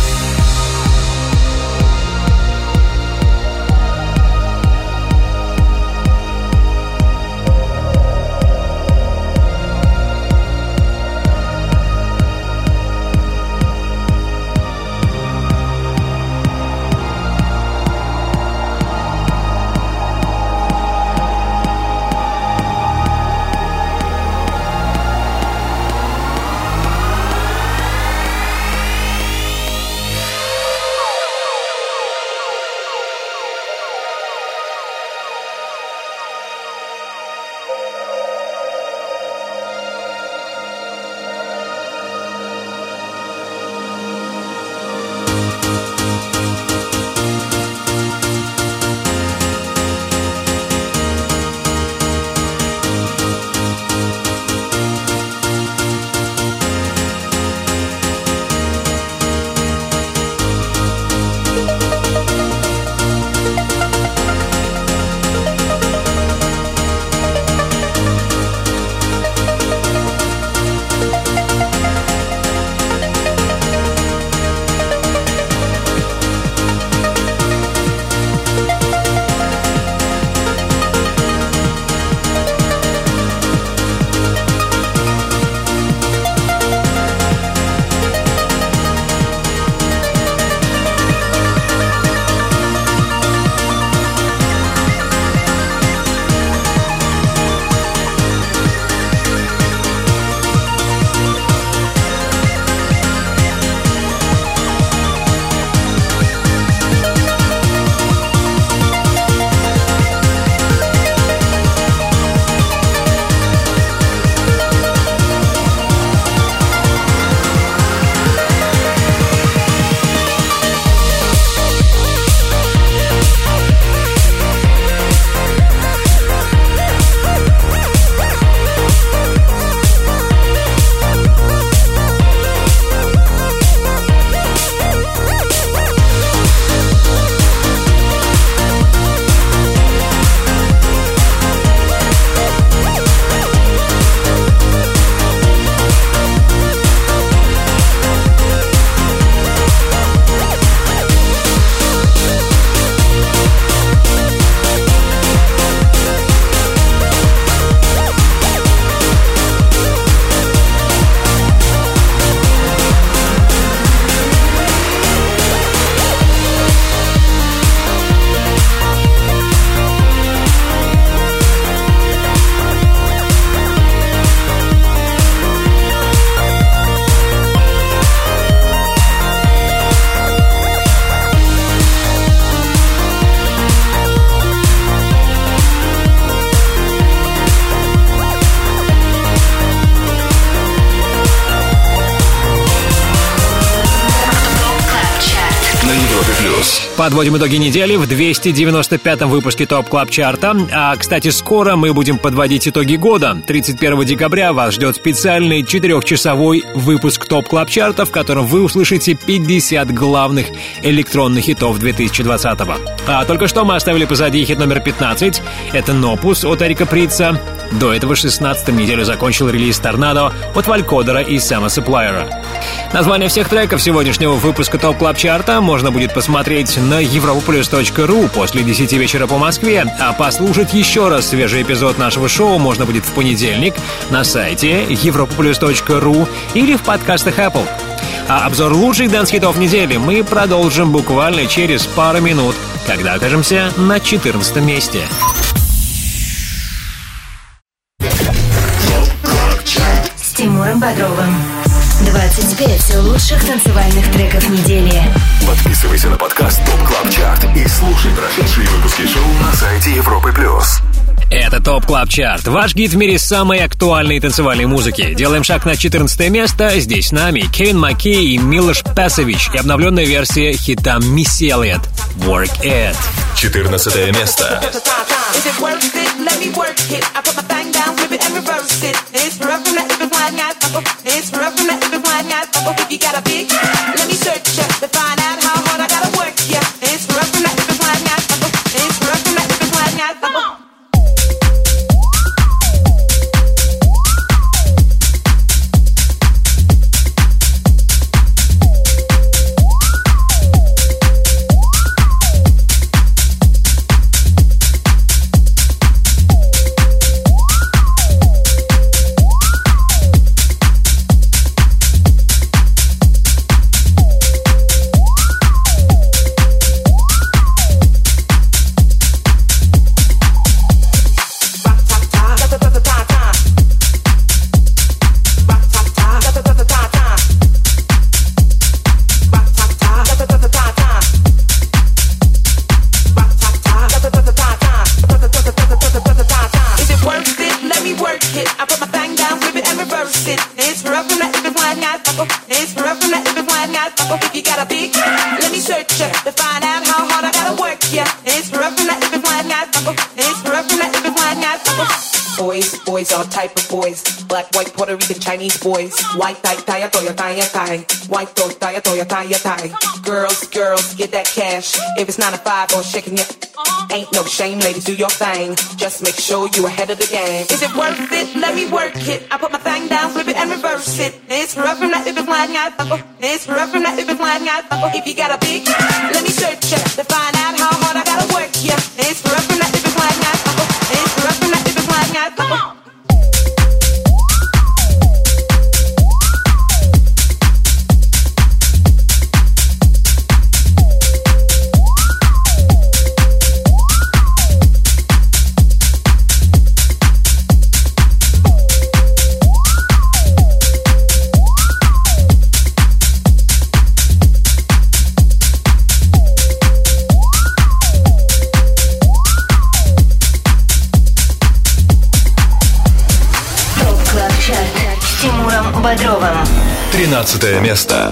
Подводим 196.96 197.36
итоги 197.36 197.56
недели 197.56 197.94
в 197.96 198.04
295-м 198.04 199.28
выпуске 199.28 199.66
Top 199.66 199.86
Club 199.86 200.08
Chart 200.08 200.42
а. 200.42 200.56
А, 200.72 200.96
кстати, 200.96 201.28
скоро 201.28 201.76
мы 201.76 201.92
будем 201.92 202.16
подводить 202.16 202.66
итоги 202.66 202.96
года. 202.96 203.36
31 203.46 204.02
декабря 204.06 204.54
вас 204.54 204.72
ждет 204.74 204.96
специальный 204.96 205.62
четырехчасовой 205.62 206.64
выпуск 206.74 207.26
Top 207.26 207.48
Club 207.48 207.68
Chart 207.68 207.95
а, 207.95 208.06
в 208.06 208.10
котором 208.10 208.46
вы 208.46 208.62
услышите 208.62 209.12
50 209.12 209.92
главных 209.92 210.46
электронных 210.82 211.44
хитов 211.44 211.78
2020-го. 211.78 212.76
А 213.06 213.26
только 213.26 213.46
что 213.46 213.66
мы 213.66 213.76
оставили 213.76 214.06
позади 214.06 214.42
хит 214.46 214.58
номер 214.58 214.80
15. 214.80 215.42
Это 215.74 215.92
«Nopus» 215.92 216.46
от 216.46 216.62
Эрика 216.62 216.86
Прица. 216.86 217.38
До 217.72 217.92
этого 217.92 218.16
16 218.16 218.68
неделю 218.68 219.04
закончил 219.04 219.50
релиз 219.50 219.78
«Tornado» 219.80 220.32
от 220.54 220.66
Volkoder 220.66 221.14
а 221.14 221.20
и 221.20 221.38
Сэма 221.38 221.68
Саплайера. 221.68 222.35
Название 222.96 223.28
всех 223.28 223.50
треков 223.50 223.82
сегодняшнего 223.82 224.32
выпуска 224.32 224.78
Top 224.78 224.96
Club 224.96 225.18
Chart 225.18 225.53
а 225.53 225.60
можно 225.60 225.90
будет 225.90 226.14
посмотреть 226.14 226.78
на 226.78 227.04
europoplus.ru 227.04 228.30
после 228.30 228.62
10 228.62 228.90
вечера 228.94 229.26
по 229.26 229.36
Москве, 229.36 229.84
а 230.00 230.14
послушать 230.14 230.72
еще 230.72 231.08
раз 231.08 231.28
свежий 231.28 231.60
эпизод 231.60 231.98
нашего 231.98 232.26
шоу 232.26 232.58
можно 232.58 232.86
будет 232.86 233.04
в 233.04 233.12
понедельник 233.12 233.74
на 234.08 234.24
сайте 234.24 234.84
europoplus.ru 234.84 236.26
или 236.54 236.74
в 236.74 236.80
подкастах 236.84 237.38
Apple. 237.38 237.68
А 238.28 238.46
обзор 238.46 238.72
лучших 238.72 239.10
dance 239.10 239.30
-хитов 239.30 239.58
недели 239.58 239.98
мы 239.98 240.24
продолжим 240.24 240.90
буквально 240.90 241.44
через 241.44 241.84
пару 241.86 242.22
минут, 242.22 242.56
когда 242.86 243.12
окажемся 243.12 243.72
на 243.76 244.00
14 244.00 244.56
месте. 244.62 245.02
С 250.16 250.32
Тимуром 250.32 250.80
Бодровым. 250.80 251.15
25 252.36 252.96
лучших 252.96 253.46
танцевальных 253.46 254.12
треков 254.12 254.46
недели. 254.50 255.02
Подписывайся 255.46 256.10
на 256.10 256.18
подкаст 256.18 256.60
Top 256.66 256.86
Club 256.86 257.08
Chart 257.08 257.44
и 257.56 257.66
слушай 257.66 258.12
прошедшие 258.14 258.68
выпуски 258.68 259.06
шоу 259.06 259.24
на 259.40 259.54
сайте 259.54 259.92
Европы 259.94 260.30
Плюс. 260.34 260.82
Это 261.30 261.60
Top 261.60 261.86
Club 261.86 262.08
Chart, 262.08 262.46
ваш 262.46 262.74
гид 262.74 262.92
в 262.92 262.96
мире 262.96 263.18
самой 263.18 263.58
актуальной 263.58 264.20
танцевальной 264.20 264.66
музыки. 264.66 265.14
Делаем 265.14 265.42
шаг 265.42 265.64
на 265.66 265.76
14 265.76 266.30
место. 266.30 266.78
Здесь 266.78 267.08
с 267.08 267.12
нами 267.12 267.40
Кевин 267.40 267.78
Маккей 267.78 268.34
и 268.34 268.38
Милош 268.38 268.82
Песович 268.94 269.50
и 269.52 269.58
обновленная 269.58 270.04
версия 270.04 270.52
хита 270.52 270.98
Missy 271.00 271.48
Elliott 271.48 271.82
«Work 272.18 272.50
It». 272.62 272.96
14 273.36 274.12
место. 274.14 274.60
It's 281.08 281.32
rough 281.32 281.56
from 281.56 281.66
that 281.68 281.86
if 282.86 282.92
you 282.92 282.98
got 282.98 283.18
a 283.18 283.22
big, 283.22 283.50
let 283.50 284.06
me 284.08 284.14
search 284.14 284.44
to 284.80 284.88
find 284.88 285.15
all 353.16 353.24
type 353.24 353.56
of 353.56 353.68
boys. 353.68 354.04
Black, 354.24 354.52
white, 354.54 354.72
Puerto 354.74 354.94
Rican, 354.94 355.18
Chinese 355.18 355.56
boys. 355.62 355.96
White 356.16 356.36
tie, 356.42 356.60
tie, 356.68 356.88
toya, 356.88 357.16
tie, 357.16 357.40
tie. 357.40 357.78
White 358.08 358.34
toe, 358.36 358.50
tie, 358.50 358.80
toya, 358.80 359.08
tie, 359.08 359.32
tie. 359.32 359.70
Girls, 360.04 360.46
girls, 360.48 360.94
get 360.94 361.10
that 361.12 361.24
cash. 361.26 361.76
If 361.98 362.08
it's 362.08 362.18
nine 362.18 362.32
to 362.32 362.38
five 362.38 362.72
or 362.74 362.82
shaking 362.82 363.16
your 363.16 363.24
uh-huh. 363.24 363.94
ain't 363.96 364.12
no 364.12 364.22
shame, 364.24 364.58
ladies, 364.60 364.84
do 364.84 364.94
your 364.94 365.08
thing. 365.08 365.56
Just 365.76 366.02
make 366.02 366.14
sure 366.14 366.48
you're 366.54 366.66
ahead 366.66 366.90
of 366.90 366.98
the 366.98 367.06
game. 367.06 367.46
Is 367.48 367.62
it 367.62 367.72
worth 367.74 368.12
it? 368.12 368.36
Let 368.36 368.54
me 368.54 368.68
work 368.68 368.96
it. 369.08 369.26
I 369.30 369.38
put 369.38 369.50
my 369.50 369.58
thing 369.58 369.88
down, 369.88 370.10
flip 370.10 370.28
it 370.28 370.36
and 370.36 370.50
reverse 370.50 370.98
it. 371.00 371.16
It's 371.28 371.56
rough 371.56 371.78
from 371.78 371.90
that 371.92 372.06
if 372.06 372.18
it's 372.18 372.28
lying 372.28 372.54
out. 372.56 372.76
It's 373.20 373.48
rough 373.48 373.70
from 373.72 373.82
that 373.84 373.98
if 373.98 374.08
it's 374.08 374.20
lying 374.20 374.48
out. 374.48 374.64
If 374.94 375.06
you 375.06 375.14
got 375.16 375.32
a 375.32 375.38
big, 375.40 375.64
let 376.12 376.22
me 376.22 376.30
search 376.30 376.68
it 376.68 376.84
to 377.00 377.04
find 377.08 377.34
out 377.40 377.56
how 377.56 377.72
hard 377.80 377.96
I 377.96 378.04
gotta 378.04 378.28
work. 378.34 378.52
Yeah, 378.60 378.76
It's 379.00 379.24
rough 379.24 379.46
from 379.48 379.58
that 379.64 379.72
if 379.72 379.80
it's 379.80 379.96
lying 379.96 380.22
out. 380.28 380.40
It's 380.92 381.14
rough 381.24 381.38
from 381.40 381.50
that 381.56 381.64
if 381.64 381.76
it's 381.76 381.88
lying 381.88 382.16
out. 382.16 382.36
Come 382.36 382.52
on. 382.52 382.75
13 416.96 417.60
место. 417.60 418.10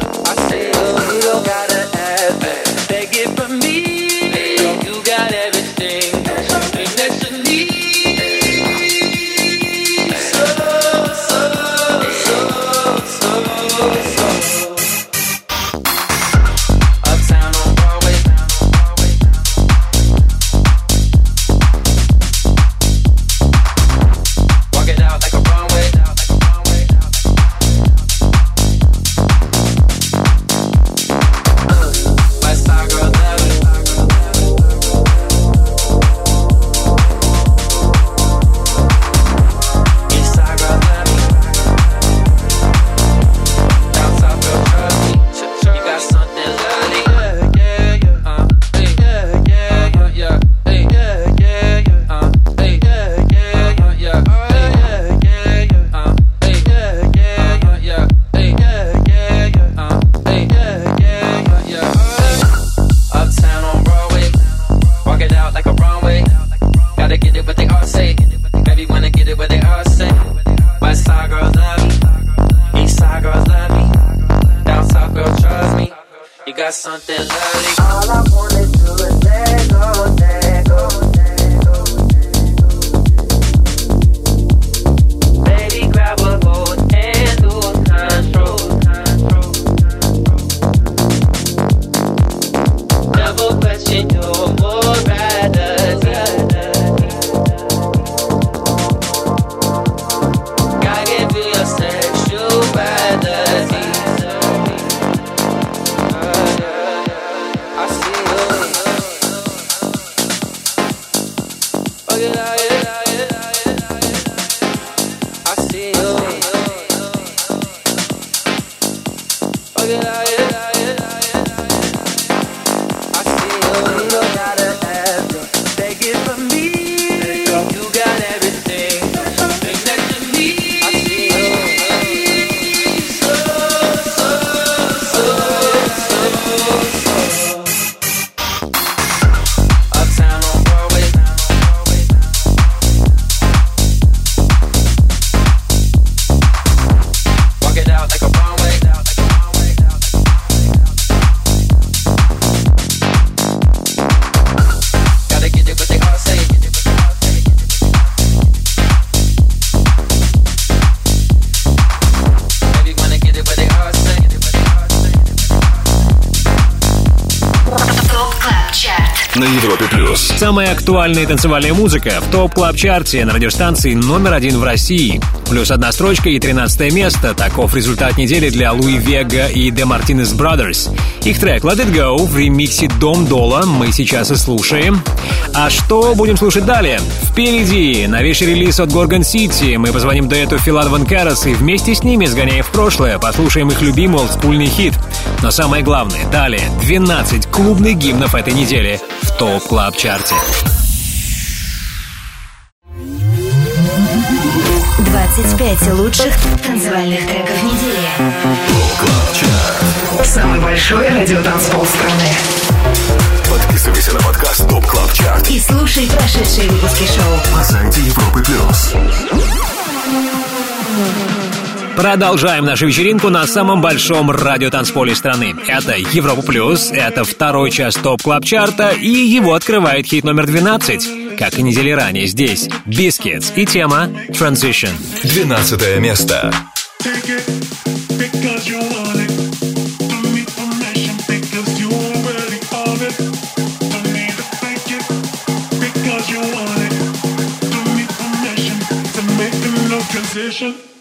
Самая 170.95 171.09
актуальная 171.09 171.27
танцевальная 171.27 171.75
музыка 171.75 172.21
в 172.21 172.31
Top 172.31 172.55
Club 172.55 172.77
Chart 172.77 173.17
е 173.17 173.25
на 173.25 173.33
радиостанции 173.33 173.95
номер 173.95 174.33
один 174.33 174.59
в 174.59 174.63
России. 174.63 175.21
Плюс 175.51 175.73
одна 175.73 175.91
строчка 175.91 176.29
и 176.29 176.39
тринадцатое 176.39 176.93
место. 176.93 177.35
Таков 177.35 177.75
результат 177.75 178.17
недели 178.17 178.49
для 178.49 178.73
Луи 178.73 178.99
Вега 178.99 179.49
и 179.49 179.73
The 179.73 179.89
Martinez 179.89 180.37
Brothers. 180.37 180.97
Их 181.25 181.41
трек 181.41 181.65
Let 181.65 181.85
It 181.85 181.93
Go 181.93 182.25
в 182.25 182.39
ремиксе 182.39 182.89
Dom 183.01 183.27
Dolla 183.27 183.65
мы 183.67 183.91
сейчас 183.91 184.31
и 184.31 184.37
слушаем. 184.37 185.03
А 185.53 185.69
что 185.69 186.15
будем 186.15 186.37
слушать 186.37 186.65
далее? 186.65 187.01
Впереди 187.25 188.07
новейший 188.07 188.47
релиз 188.47 188.79
от 188.79 188.91
Gorgon 188.91 189.23
City. 189.23 189.77
Мы 189.77 189.89
позвоним 189.93 190.29
дуэту 190.29 190.59
Filatov 190.59 190.87
and 190.87 191.07
Karas 191.07 191.45
и 191.49 191.55
вместе 191.55 191.93
с 191.97 192.05
ними 192.05 192.27
сгоняем 192.27 192.63
в 192.63 192.71
прошлое, 192.71 193.19
послушаем 193.19 193.69
их 193.69 193.83
любимый 193.83 194.21
олдскульный 194.21 194.67
хит. 194.67 194.95
Но 195.43 195.51
самое 195.51 195.83
главное, 195.83 196.25
далее 196.31 196.63
12 196.83 197.47
клубных 197.49 197.97
гимнов 197.97 198.37
этой 198.37 198.53
недели 198.53 199.01
в 199.23 199.37
Top 199.39 199.65
Club 199.65 199.97
Chart 199.97 200.25
е. 200.25 200.37
25 205.37 205.95
лучших 205.95 206.33
танцевальных 206.65 207.27
треков 207.27 207.61
недели. 207.65 208.07
Самый 210.23 210.61
большой 210.61 211.09
радиотанцпол 211.09 211.85
страны. 211.85 212.29
Подписывайся 213.51 214.15
на 214.15 214.21
подкаст 214.21 214.69
Top 214.69 214.87
Club 214.87 215.13
Chart 215.13 215.51
И 215.51 215.59
слушай 215.59 216.07
прошедшие 216.07 216.71
выпуски 216.71 217.05
шоу. 217.07 217.57
на 217.57 217.65
сайте 217.65 218.01
Европы 218.03 218.45
Плюс. 218.45 218.95
Продолжаем 221.97 222.65
нашу 222.65 222.87
вечеринку 222.87 223.29
на 223.29 223.45
самом 223.49 223.81
большом 223.81 224.31
радиотанцполе 224.31 225.17
страны. 225.17 225.57
Это 225.67 225.97
Европа 225.97 226.43
Плюс, 226.43 226.93
это 226.93 227.25
второй 227.25 227.73
час 227.73 227.97
Top 227.97 228.23
Club 228.23 228.45
Chart 228.45 228.78
а, 228.78 228.91
и 228.91 229.09
его 229.09 229.55
открывает 229.55 230.07
хит 230.07 230.23
номер 230.23 230.47
12. 230.47 231.24
Как 231.39 231.59
и 231.59 231.63
недели 231.63 231.91
ранее 231.91 232.27
здесь 232.27 232.69
Biscits 232.87 233.53
и 233.57 233.67
тема 233.67 234.11
Transition. 234.31 234.93
12 235.23 235.99
место. 236.01 236.53
Take 237.03 237.29
it 237.29 237.45
because 238.19 238.67
you 238.67 238.79
want 238.79 239.21
it. 239.21 239.35
Don't 250.57 250.94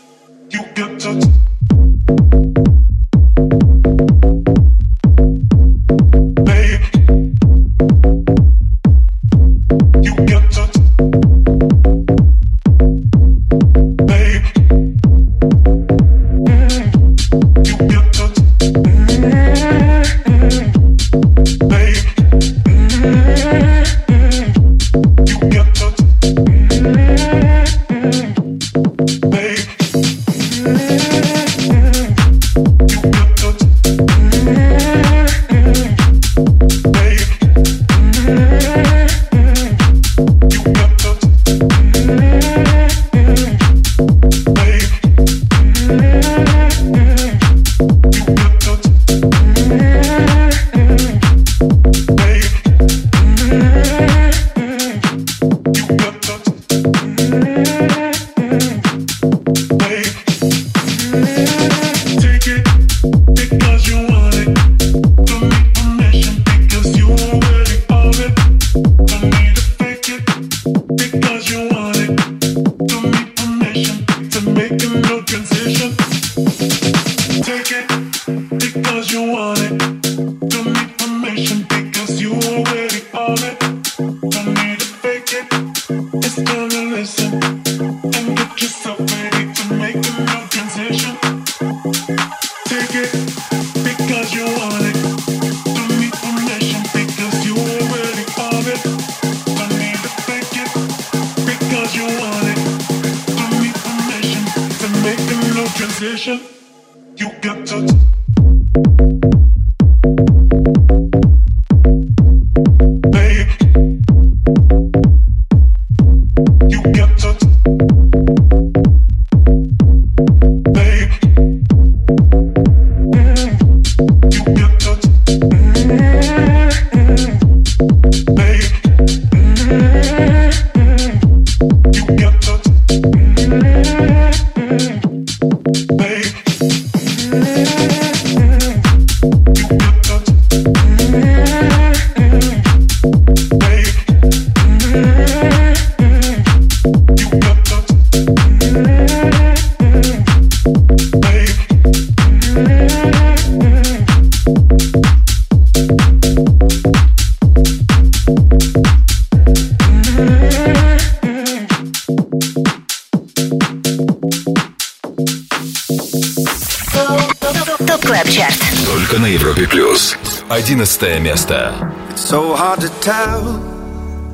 14 170.86 171.22
место. 171.22 171.74
It's 172.10 172.28
so 172.28 172.56
hard 172.56 172.82
to 172.82 172.90
tell, 173.00 173.58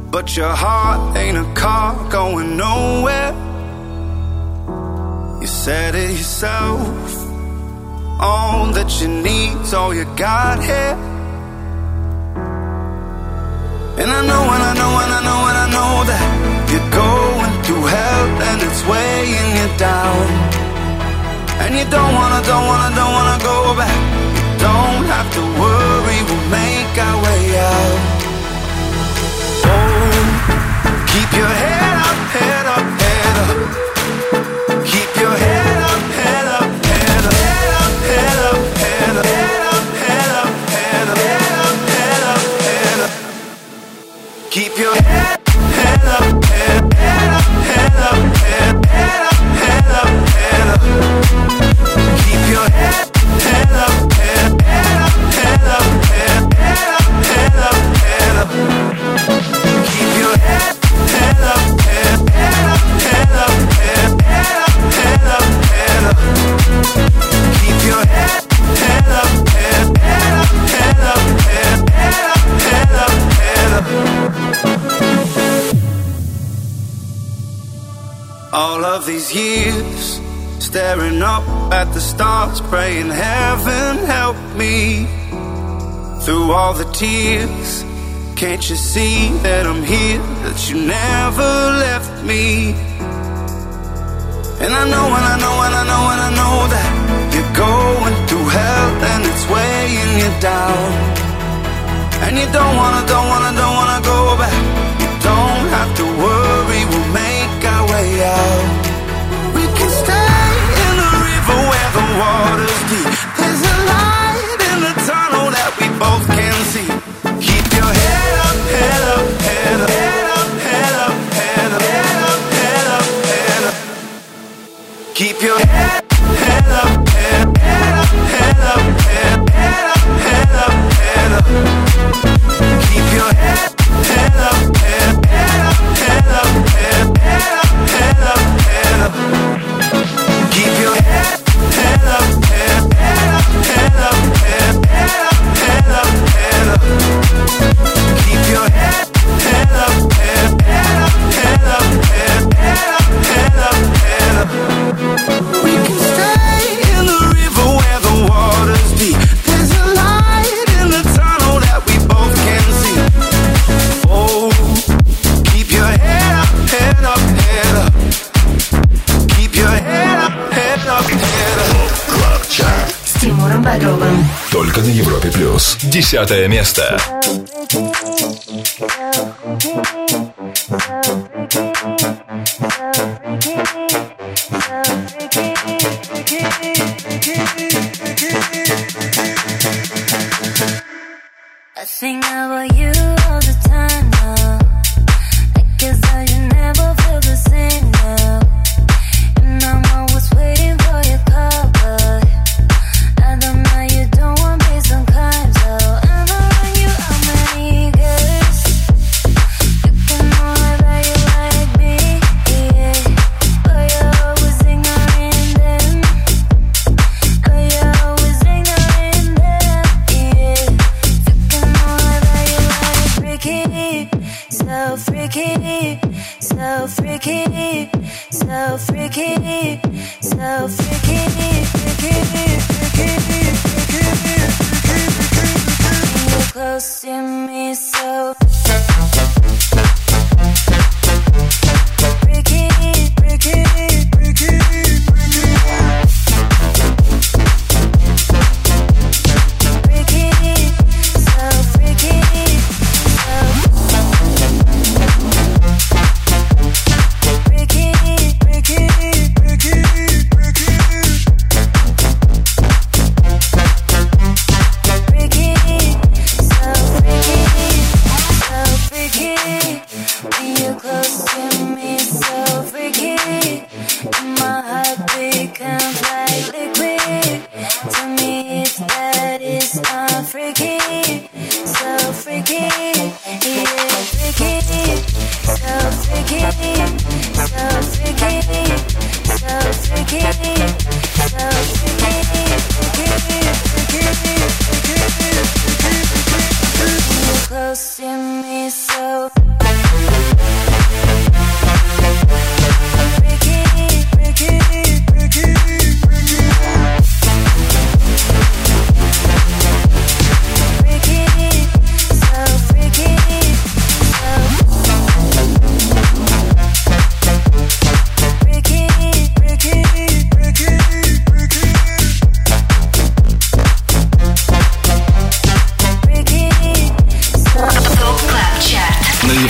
but 0.10 0.36
your 0.36 0.50
heart 0.50 1.16
ain't 1.16 1.38
a 1.38 1.46
car 1.54 1.94
going 2.10 2.58
nowhere. 2.58 3.34
You 5.42 5.48
said 5.48 5.94
it 5.94 6.10
yourself. 6.10 6.82
All 8.20 8.66
that 8.74 8.90
you 9.00 9.08
need's 9.08 9.74
all 9.76 9.94
you 9.94 10.06
got 10.18 10.58
here. 10.64 10.98
And 14.02 14.10
I 14.18 14.22
know, 14.30 14.44
and 14.56 14.64
I 14.70 14.74
know, 14.82 14.92
and 15.04 15.12
I 15.18 15.22
know, 15.28 15.40
and 15.50 15.58
I 15.66 15.68
know 15.78 15.94
that 16.12 16.26
you're 16.72 16.92
going 17.06 17.54
through 17.64 17.86
hell 17.96 18.28
and 18.50 18.58
it's 18.68 18.82
weighing 18.90 19.50
you 19.60 19.70
down. 19.78 20.26
And 21.62 21.72
you 21.78 21.86
don't 21.96 22.14
wanna, 22.20 22.42
don't 22.52 22.66
wanna, 22.72 22.96
don't 22.96 23.14
wanna 23.18 23.38
go 23.52 23.76
back. 23.78 23.98
You 24.36 24.46
don't 24.66 25.06
have 25.14 25.30
to 25.36 25.42
worry 25.62 25.69
we'll 26.30 26.50
make 26.50 26.98
our 26.98 27.18
way 27.24 27.58
out. 27.58 28.00
Oh, 29.66 30.24
keep 31.12 31.30
your 31.38 31.54
head 31.62 31.96
up, 32.08 32.18
head 32.38 32.66
up, 32.76 32.86
head 33.02 33.38
up. 33.46 33.58
Keep 34.86 35.12
your 35.22 35.36
head 35.46 35.78
up, 35.92 36.02
head 36.20 36.48
up, 36.58 36.70
head 36.86 37.24
up, 37.26 37.34
head 37.42 37.70
up, 37.82 37.94
head 38.10 38.38
up, 38.46 38.64
head 38.78 39.10
up, 39.10 39.26
head 39.26 39.62
up, 39.72 39.86
head 40.06 40.32
up, 40.42 40.54
head 40.78 41.08
up, 41.20 41.78
head 41.90 42.24
up, 42.34 42.44
head 42.64 43.00
up. 43.06 43.12
Keep 44.52 44.74
your 44.78 44.96
head 44.96 45.09
up 81.40 81.74
at 81.74 81.94
the 81.94 82.02
stars, 82.02 82.62
praying 82.62 83.10
heaven 83.10 84.06
help 84.06 84.38
me. 84.56 85.06
Through 86.24 86.52
all 86.52 86.74
the 86.74 86.90
tears, 86.92 87.84
can't 88.36 88.64
you 88.70 88.76
see 88.76 89.30
that 89.46 89.66
I'm 89.66 89.84
here, 89.84 90.22
that 90.46 90.60
you 90.70 90.76
never 90.76 91.52
left 91.86 92.14
me? 92.26 92.74
And 94.64 94.72
I 94.82 94.84
know, 94.94 95.06
and 95.18 95.26
I 95.34 95.36
know, 95.44 95.56
and 95.66 95.76
I 95.82 95.84
know, 95.92 96.04
and 96.14 96.22
I 96.28 96.32
know 96.40 96.56
that 96.76 96.92
you're 97.34 97.56
going 97.56 98.16
through 98.28 98.48
hell 98.58 98.90
and 99.12 99.22
it's 99.30 99.46
weighing 99.54 100.14
you 100.24 100.32
down. 100.52 100.90
And 102.26 102.34
you 102.38 102.48
don't 102.58 102.76
wanna, 102.82 103.08
don't 103.08 103.28
wanna, 103.32 103.52
don't 103.62 103.76
wanna 103.80 104.00
go 104.14 104.20
back. 104.42 104.60
You 105.02 105.10
don't 105.30 105.66
have 105.76 105.92
to 106.00 106.06
worry, 106.24 106.82
we'll 106.92 107.12
make 107.24 107.62
our 107.74 107.86
way 107.92 108.08
out 108.24 108.89
the 111.98 112.06
water's 112.22 112.80
deep. 112.92 113.14
There's 113.38 113.64
a 113.74 113.76
light 113.92 114.60
in 114.70 114.78
the 114.86 114.94
tunnel 115.10 115.48
that 115.58 115.72
we 115.80 115.88
both 115.98 116.26
can 116.28 116.56
see. 116.74 116.90
Keep 117.42 117.66
your 117.78 117.92
head 118.04 118.34
up, 118.48 118.58
head 118.76 119.04
up, 119.16 119.26
head 119.42 119.82
up. 119.82 119.90
Head 119.90 120.96
up, 121.06 121.16
head 121.34 121.72
up, 121.74 121.82
head 121.90 122.22
up, 122.30 122.42
head 122.60 122.88
up, 122.98 123.06
head 123.30 123.64
up. 123.70 123.76
Keep 125.16 125.42
your 125.42 125.60
Десятое 176.00 176.48
место. 176.48 177.19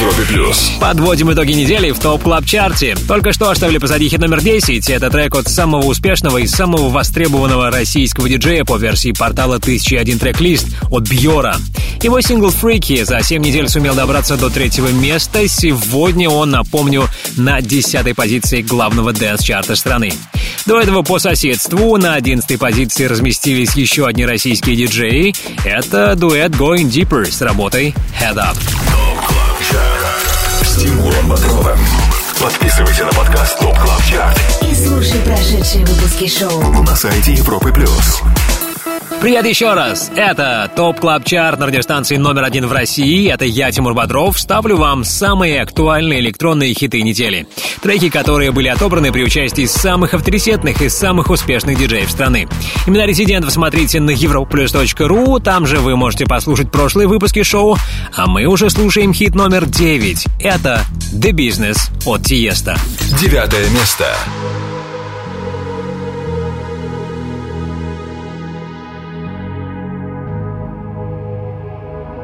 Европе 0.10 0.26
плюс. 0.28 0.72
Подводим 0.80 1.32
итоги 1.32 1.51
недели 1.51 1.91
в 1.91 1.99
Top 1.99 2.23
Club 2.23 2.45
Chart 2.45 2.83
е. 2.83 2.97
Только 3.07 3.32
что 3.32 3.49
оставили 3.49 3.78
позади 3.78 4.10
хит 4.10 4.20
номер 4.20 4.41
10. 4.41 4.89
Это 4.89 5.10
трек 5.10 5.36
от 5.36 5.47
самого 5.47 5.86
успешного 5.86 6.38
и 6.38 6.47
самого 6.47 6.89
востребованного 6.89 7.70
российского 7.70 8.28
диджея 8.28 8.64
по 8.64 8.78
версии 8.78 9.12
портала 9.12 9.55
1001 9.57 10.20
Tracklists 10.19 10.67
от 10.89 11.03
Бьора. 11.03 11.57
Его 12.01 12.22
сингл 12.22 12.49
«Freaky» 12.49 13.03
за 13.03 13.22
7 13.22 13.41
недель 13.41 13.68
сумел 13.68 13.93
добраться 13.93 14.38
до 14.38 14.49
третьего 14.49 14.88
места. 14.88 15.47
Сегодня 15.47 16.30
он, 16.30 16.51
напомню, 16.51 17.07
на 17.36 17.62
десятой 17.62 18.16
позиции 18.16 18.62
главного 18.62 19.12
dance 19.11 19.38
-чарта 19.38 19.75
страны. 19.76 20.14
До 20.66 20.80
этого 20.80 21.01
по 21.03 21.20
соседству 21.20 21.97
на 21.97 22.16
11 22.16 22.57
позиции 22.57 23.05
разместились 23.05 23.74
еще 23.74 24.07
одни 24.07 24.26
российские 24.26 24.76
диджеи. 24.76 25.34
Это 25.66 26.16
дуэт 26.16 26.51
Going 26.51 26.89
Deeper 26.89 27.30
с 27.30 27.41
работой 27.41 27.93
Head 28.20 28.38
Up. 28.38 28.57
Тимуром 30.80 31.27
Бодровым. 31.27 31.77
Подписывайся 32.41 33.03
на 33.03 33.11
подкаст 33.11 33.59
Top 33.59 33.77
Club 33.77 34.01
Chart 34.01 34.39
И 34.61 34.73
слушай 34.73 35.19
прошедшие 35.25 35.86
выпуски 35.86 36.25
шоу. 36.25 36.61
на 36.84 36.95
сайте 36.95 37.34
Европы 37.34 37.73
плюс. 37.73 38.21
Привет 39.22 39.45
еще 39.45 39.74
раз! 39.74 40.10
Это 40.16 40.72
Top 40.75 41.01
Club 41.01 41.25
Chart 41.25 41.59
на 41.60 41.66
радиостанции 41.66 42.16
номер 42.16 42.45
один 42.45 42.68
в 42.68 42.72
России. 42.72 43.30
Это 43.30 43.43
я, 43.43 43.70
Тимур 43.70 43.93
Бодров. 43.93 44.39
Ставлю 44.39 44.78
вам 44.78 45.03
самые 45.03 45.62
актуальные 45.62 46.22
электронные 46.22 46.74
хиты 46.74 47.01
недели. 47.01 47.45
Треки, 47.82 48.10
которые 48.10 48.51
были 48.51 48.70
отобраны 48.70 49.12
при 49.12 49.24
участии 49.24 49.66
самых 49.66 50.14
авторитетных 50.14 50.82
и 50.82 50.88
самых 50.88 51.30
успешных 51.32 51.78
диджеев 51.78 52.10
страны. 52.10 52.47
Имена 52.88 53.05
резидентов 53.05 53.51
смотрите 53.51 53.99
на 53.99 54.12
europlus.ru. 54.12 55.41
Там 55.41 55.68
же 55.68 55.80
вы 55.80 55.97
можете 55.97 56.26
послушать 56.26 56.72
прошлые 56.72 57.10
выпуски 57.10 57.43
шоу. 57.43 57.76
А 58.16 58.26
мы 58.26 58.45
уже 58.45 58.70
слушаем 58.70 59.14
хит 59.14 59.36
номер 59.36 59.66
9. 59.66 60.28
Это 60.39 60.86
The 61.12 61.32
Business 61.32 61.78
от 62.05 62.24
Тиеста. 62.24 62.78
Девятое 63.20 63.70
место. 63.72 64.05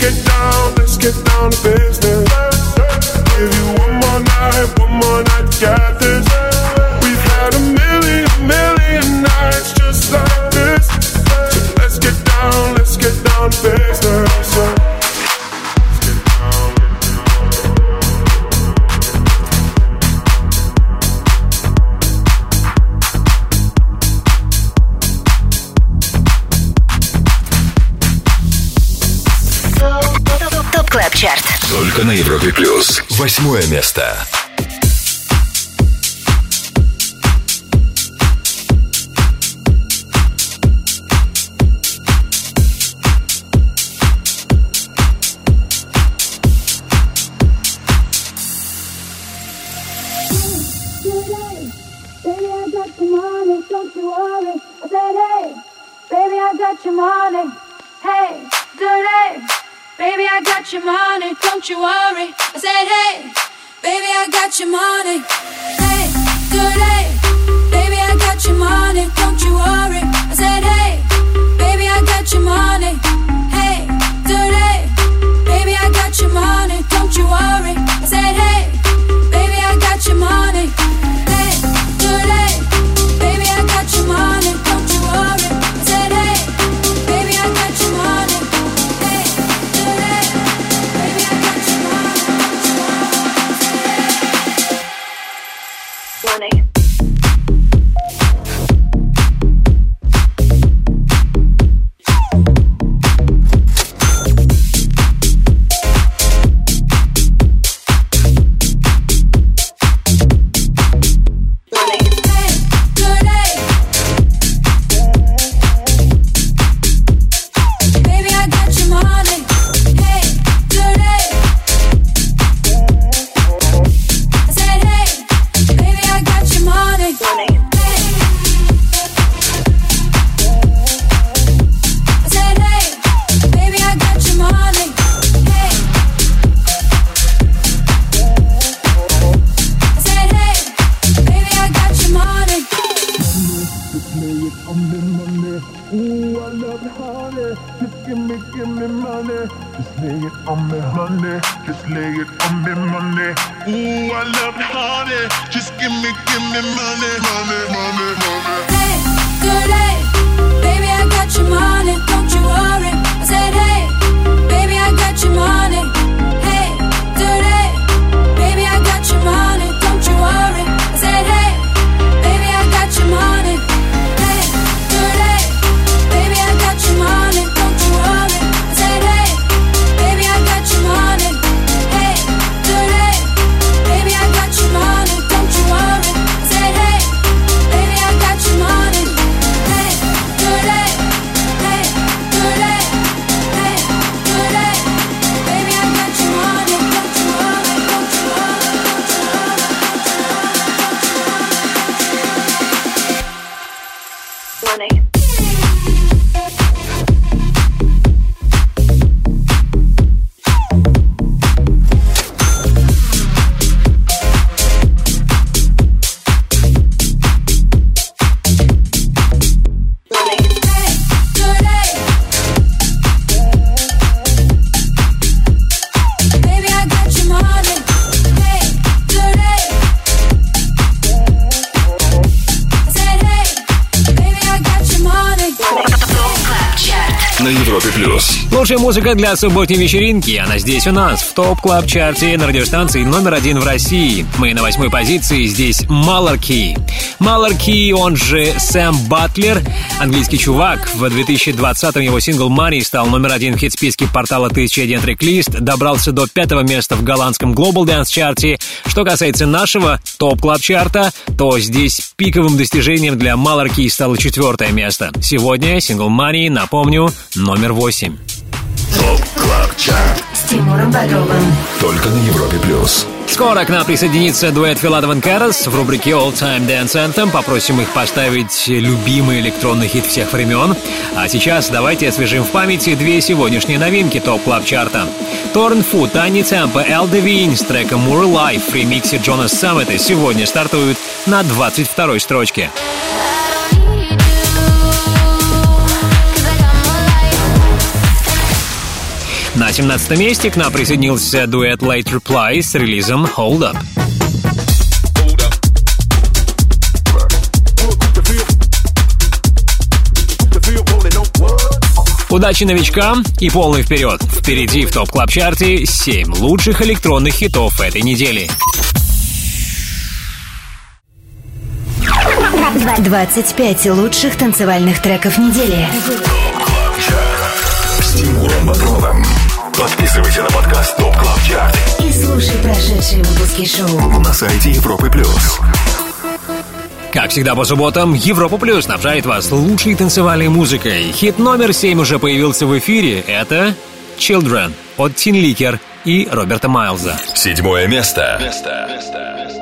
Get 0.00 0.24
down, 0.24 0.74
let's 0.76 0.96
get 0.96 1.14
down 1.26 1.50
to 1.50 1.62
business. 1.62 2.28
Give 3.36 3.52
you 3.52 3.66
one 3.84 3.94
more 4.00 4.20
night, 4.20 4.78
one 4.78 4.92
more 4.92 5.22
night 5.22 5.50
get 5.60 6.00
this. 6.00 6.24
We've 7.04 7.24
had 7.32 7.52
a 7.54 7.60
million, 7.60 8.46
million 8.46 9.22
nights 9.22 9.79
на 32.04 32.12
Европе 32.12 32.52
плюс. 32.52 33.02
Восьмое 33.10 33.66
место. 33.66 34.26
Музыка 238.90 239.14
для 239.14 239.36
субботней 239.36 239.78
вечеринки. 239.78 240.32
Она 240.32 240.58
здесь 240.58 240.88
у 240.88 240.90
нас, 240.90 241.22
в 241.22 241.32
Top 241.34 241.60
Club 241.60 241.86
Chart 241.86 242.28
е 242.28 242.36
на 242.36 242.48
радиостанции 242.48 243.04
номер 243.04 243.34
один 243.34 243.60
в 243.60 243.64
России. 243.64 244.26
Мы 244.36 244.52
на 244.52 244.62
восьмой 244.62 244.90
позиции, 244.90 245.46
здесь 245.46 245.88
Malarkey. 245.88 246.76
Malarkey, 247.20 247.92
он 247.92 248.16
же 248.16 248.52
Сэм 248.58 248.96
Батлер, 249.06 249.62
английский 250.00 250.38
чувак. 250.38 250.90
В 250.92 251.04
2020-м 251.04 252.02
его 252.02 252.18
сингл 252.18 252.50
Money 252.50 252.82
стал 252.82 253.06
номер 253.06 253.30
один 253.30 253.54
в 253.54 253.58
хит-списке 253.58 254.08
портала 254.12 254.48
1001 254.48 255.02
Tracklist, 255.02 255.50
добрался 255.50 256.10
до 256.10 256.26
пятого 256.26 256.62
места 256.62 256.96
в 256.96 257.04
голландском 257.04 257.54
Global 257.54 257.84
Dance 257.84 258.10
чарте. 258.10 258.58
Что 258.86 259.04
касается 259.04 259.46
нашего 259.46 260.00
Top 260.18 260.40
Club 260.40 260.60
Chart 260.60 260.97
а, 260.97 261.12
то 261.38 261.60
здесь 261.60 262.12
пиковым 262.16 262.56
достижением 262.56 263.16
для 263.16 263.36
Malarkey 263.36 263.88
стало 263.88 264.18
четвертое 264.18 264.72
место. 264.72 265.12
Сегодня 265.22 265.80
сингл 265.80 266.08
Money, 266.08 266.50
напомню, 266.50 267.10
номер 267.36 267.72
восемь. 267.72 268.16
ТОП 268.98 269.20
КЛАБ 269.36 269.76
ЧАРТ. 269.76 270.24
С 270.32 270.42
Тимуром 270.48 270.90
Бодровым. 270.90 271.42
Только 271.80 272.08
на 272.08 272.18
Европе 272.26 272.58
плюс. 272.58 273.06
Скоро 273.26 273.64
к 273.64 273.68
нам 273.68 273.84
присоединится 273.84 274.50
дуэт 274.50 274.78
Филадов 274.78 275.16
и 275.16 275.20
Кэрос 275.20 275.68
в 275.68 275.76
рубрике 275.76 276.10
All 276.10 276.32
Time 276.32 276.66
Dance 276.66 276.94
Anthem. 276.96 277.30
Попросим 277.30 277.80
их 277.80 277.88
поставить 277.90 278.66
любимый 278.66 279.40
электронный 279.40 279.86
хит 279.86 280.06
всех 280.06 280.32
времен. 280.32 280.74
А 281.14 281.28
сейчас 281.28 281.68
давайте 281.68 282.08
освежим 282.08 282.42
в 282.42 282.50
памяти 282.50 282.94
две 282.96 283.20
сегодняшние 283.20 283.78
новинки 283.78 284.18
топ 284.18 284.42
клаб 284.42 284.64
чарта. 284.64 285.06
Торн 285.54 285.84
Фу, 285.84 286.08
Тани 286.08 286.42
Темпа, 286.42 286.84
Эл 286.86 287.06
Девин 287.06 287.56
с 287.56 287.62
треком 287.62 288.00
More 288.08 288.24
Life 288.24 288.70
в 288.70 288.74
ремиксе 288.74 289.18
Джона 289.18 289.46
Саммета 289.46 289.96
сегодня 289.98 290.46
стартуют 290.46 290.98
на 291.26 291.42
22 291.44 292.18
строчке. 292.18 292.70
На 299.56 299.72
17 299.72 300.18
месте 300.18 300.50
к 300.50 300.56
нам 300.56 300.72
присоединился 300.72 301.46
дуэт 301.46 301.80
Late 301.80 302.04
Reply 302.04 302.62
с 302.62 302.74
релизом 302.74 303.26
Hold 303.26 303.72
Up. 303.72 303.76
Удачи 312.30 312.62
новичкам 312.62 313.24
и 313.40 313.50
полный 313.50 313.82
вперед! 313.82 314.22
Впереди 314.22 314.86
в 314.86 314.92
топ 314.92 315.10
клаб 315.10 315.30
чарте 315.30 315.84
7 315.84 316.32
лучших 316.36 316.80
электронных 316.82 317.34
хитов 317.34 317.80
этой 317.80 318.02
недели. 318.02 318.48
25 322.98 323.86
лучших 323.86 324.36
танцевальных 324.36 325.02
треков 325.02 325.38
недели. 325.38 325.88
С 328.10 328.14
Тимуром 328.14 328.66
Бодровым. 328.66 329.24
Подписывайся 329.78 330.42
на 330.42 330.48
подкаст 330.48 330.96
ТОП 330.96 331.16
КЛАБ 331.16 331.42
ЧАРТ 331.48 331.76
И 332.00 332.12
слушай 332.12 332.56
прошедшие 332.60 333.22
выпуски 333.22 333.64
шоу. 333.64 334.20
на 334.20 334.32
сайте 334.32 334.70
Европы 334.72 335.08
плюс. 335.08 335.60
Как 337.12 337.30
всегда 337.30 337.54
по 337.54 337.62
субботам, 337.62 338.14
Европа 338.14 338.58
Плюс 338.58 338.86
снабжает 338.86 339.26
вас 339.26 339.52
лучшей 339.52 339.94
танцевальной 339.94 340.48
музыкой. 340.48 341.12
Хит 341.12 341.38
номер 341.38 341.72
7 341.72 342.00
уже 342.00 342.18
появился 342.18 342.66
в 342.66 342.76
эфире. 342.80 343.20
Это 343.20 343.76
Children 344.18 344.72
от 344.96 345.14
Тин 345.14 345.36
Ликер 345.36 345.78
и 346.04 346.28
Роберта 346.32 346.68
Майлза. 346.68 347.16
Седьмое 347.36 347.86
место. 347.86 348.40
Европа 348.40 348.50
Плюс, 348.64 349.52
Топ 349.52 349.59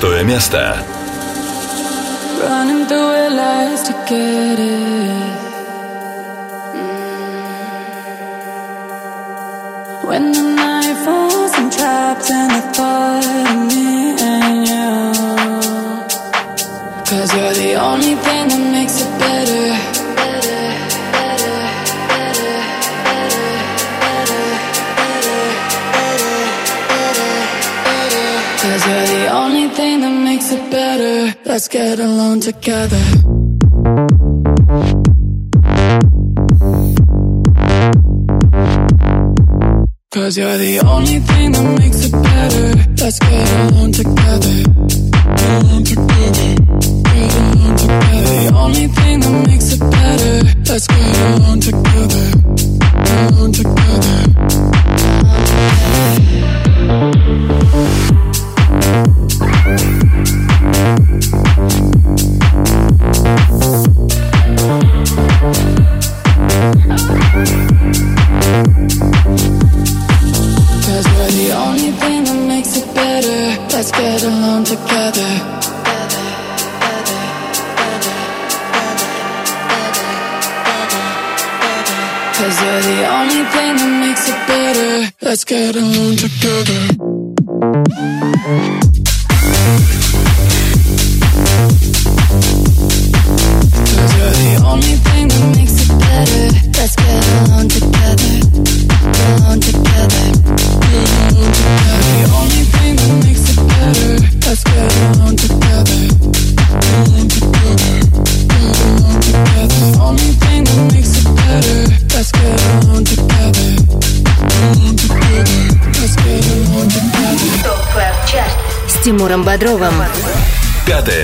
шестое 0.00 0.24
место. 0.24 0.89
Let's 31.60 31.68
get 31.68 32.00
along 32.00 32.40
together. 32.40 33.04
Cause 40.10 40.38
you're 40.38 40.56
the 40.56 40.80
only 40.86 41.18
thing 41.20 41.52
that 41.52 41.78
makes 41.78 42.06
it 42.06 42.12
better. 42.12 42.68
Let's 43.04 43.18
get 43.18 43.72
along 43.72 43.92
together. 43.92 44.56
Get 45.36 45.52
along 45.60 45.84
together. 45.84 46.48
Get 47.04 47.34
along 47.36 47.76
together. 47.76 48.36
The 48.40 48.52
only 48.56 48.86
thing 48.86 49.20
that 49.20 49.46
makes 49.46 49.72
it 49.74 49.80
better. 49.80 50.34
Let's 50.64 50.86
get 50.86 51.40
along 51.40 51.60
together. 51.60 52.24
Get 53.04 53.32
along 53.32 53.52
together. 53.52 53.89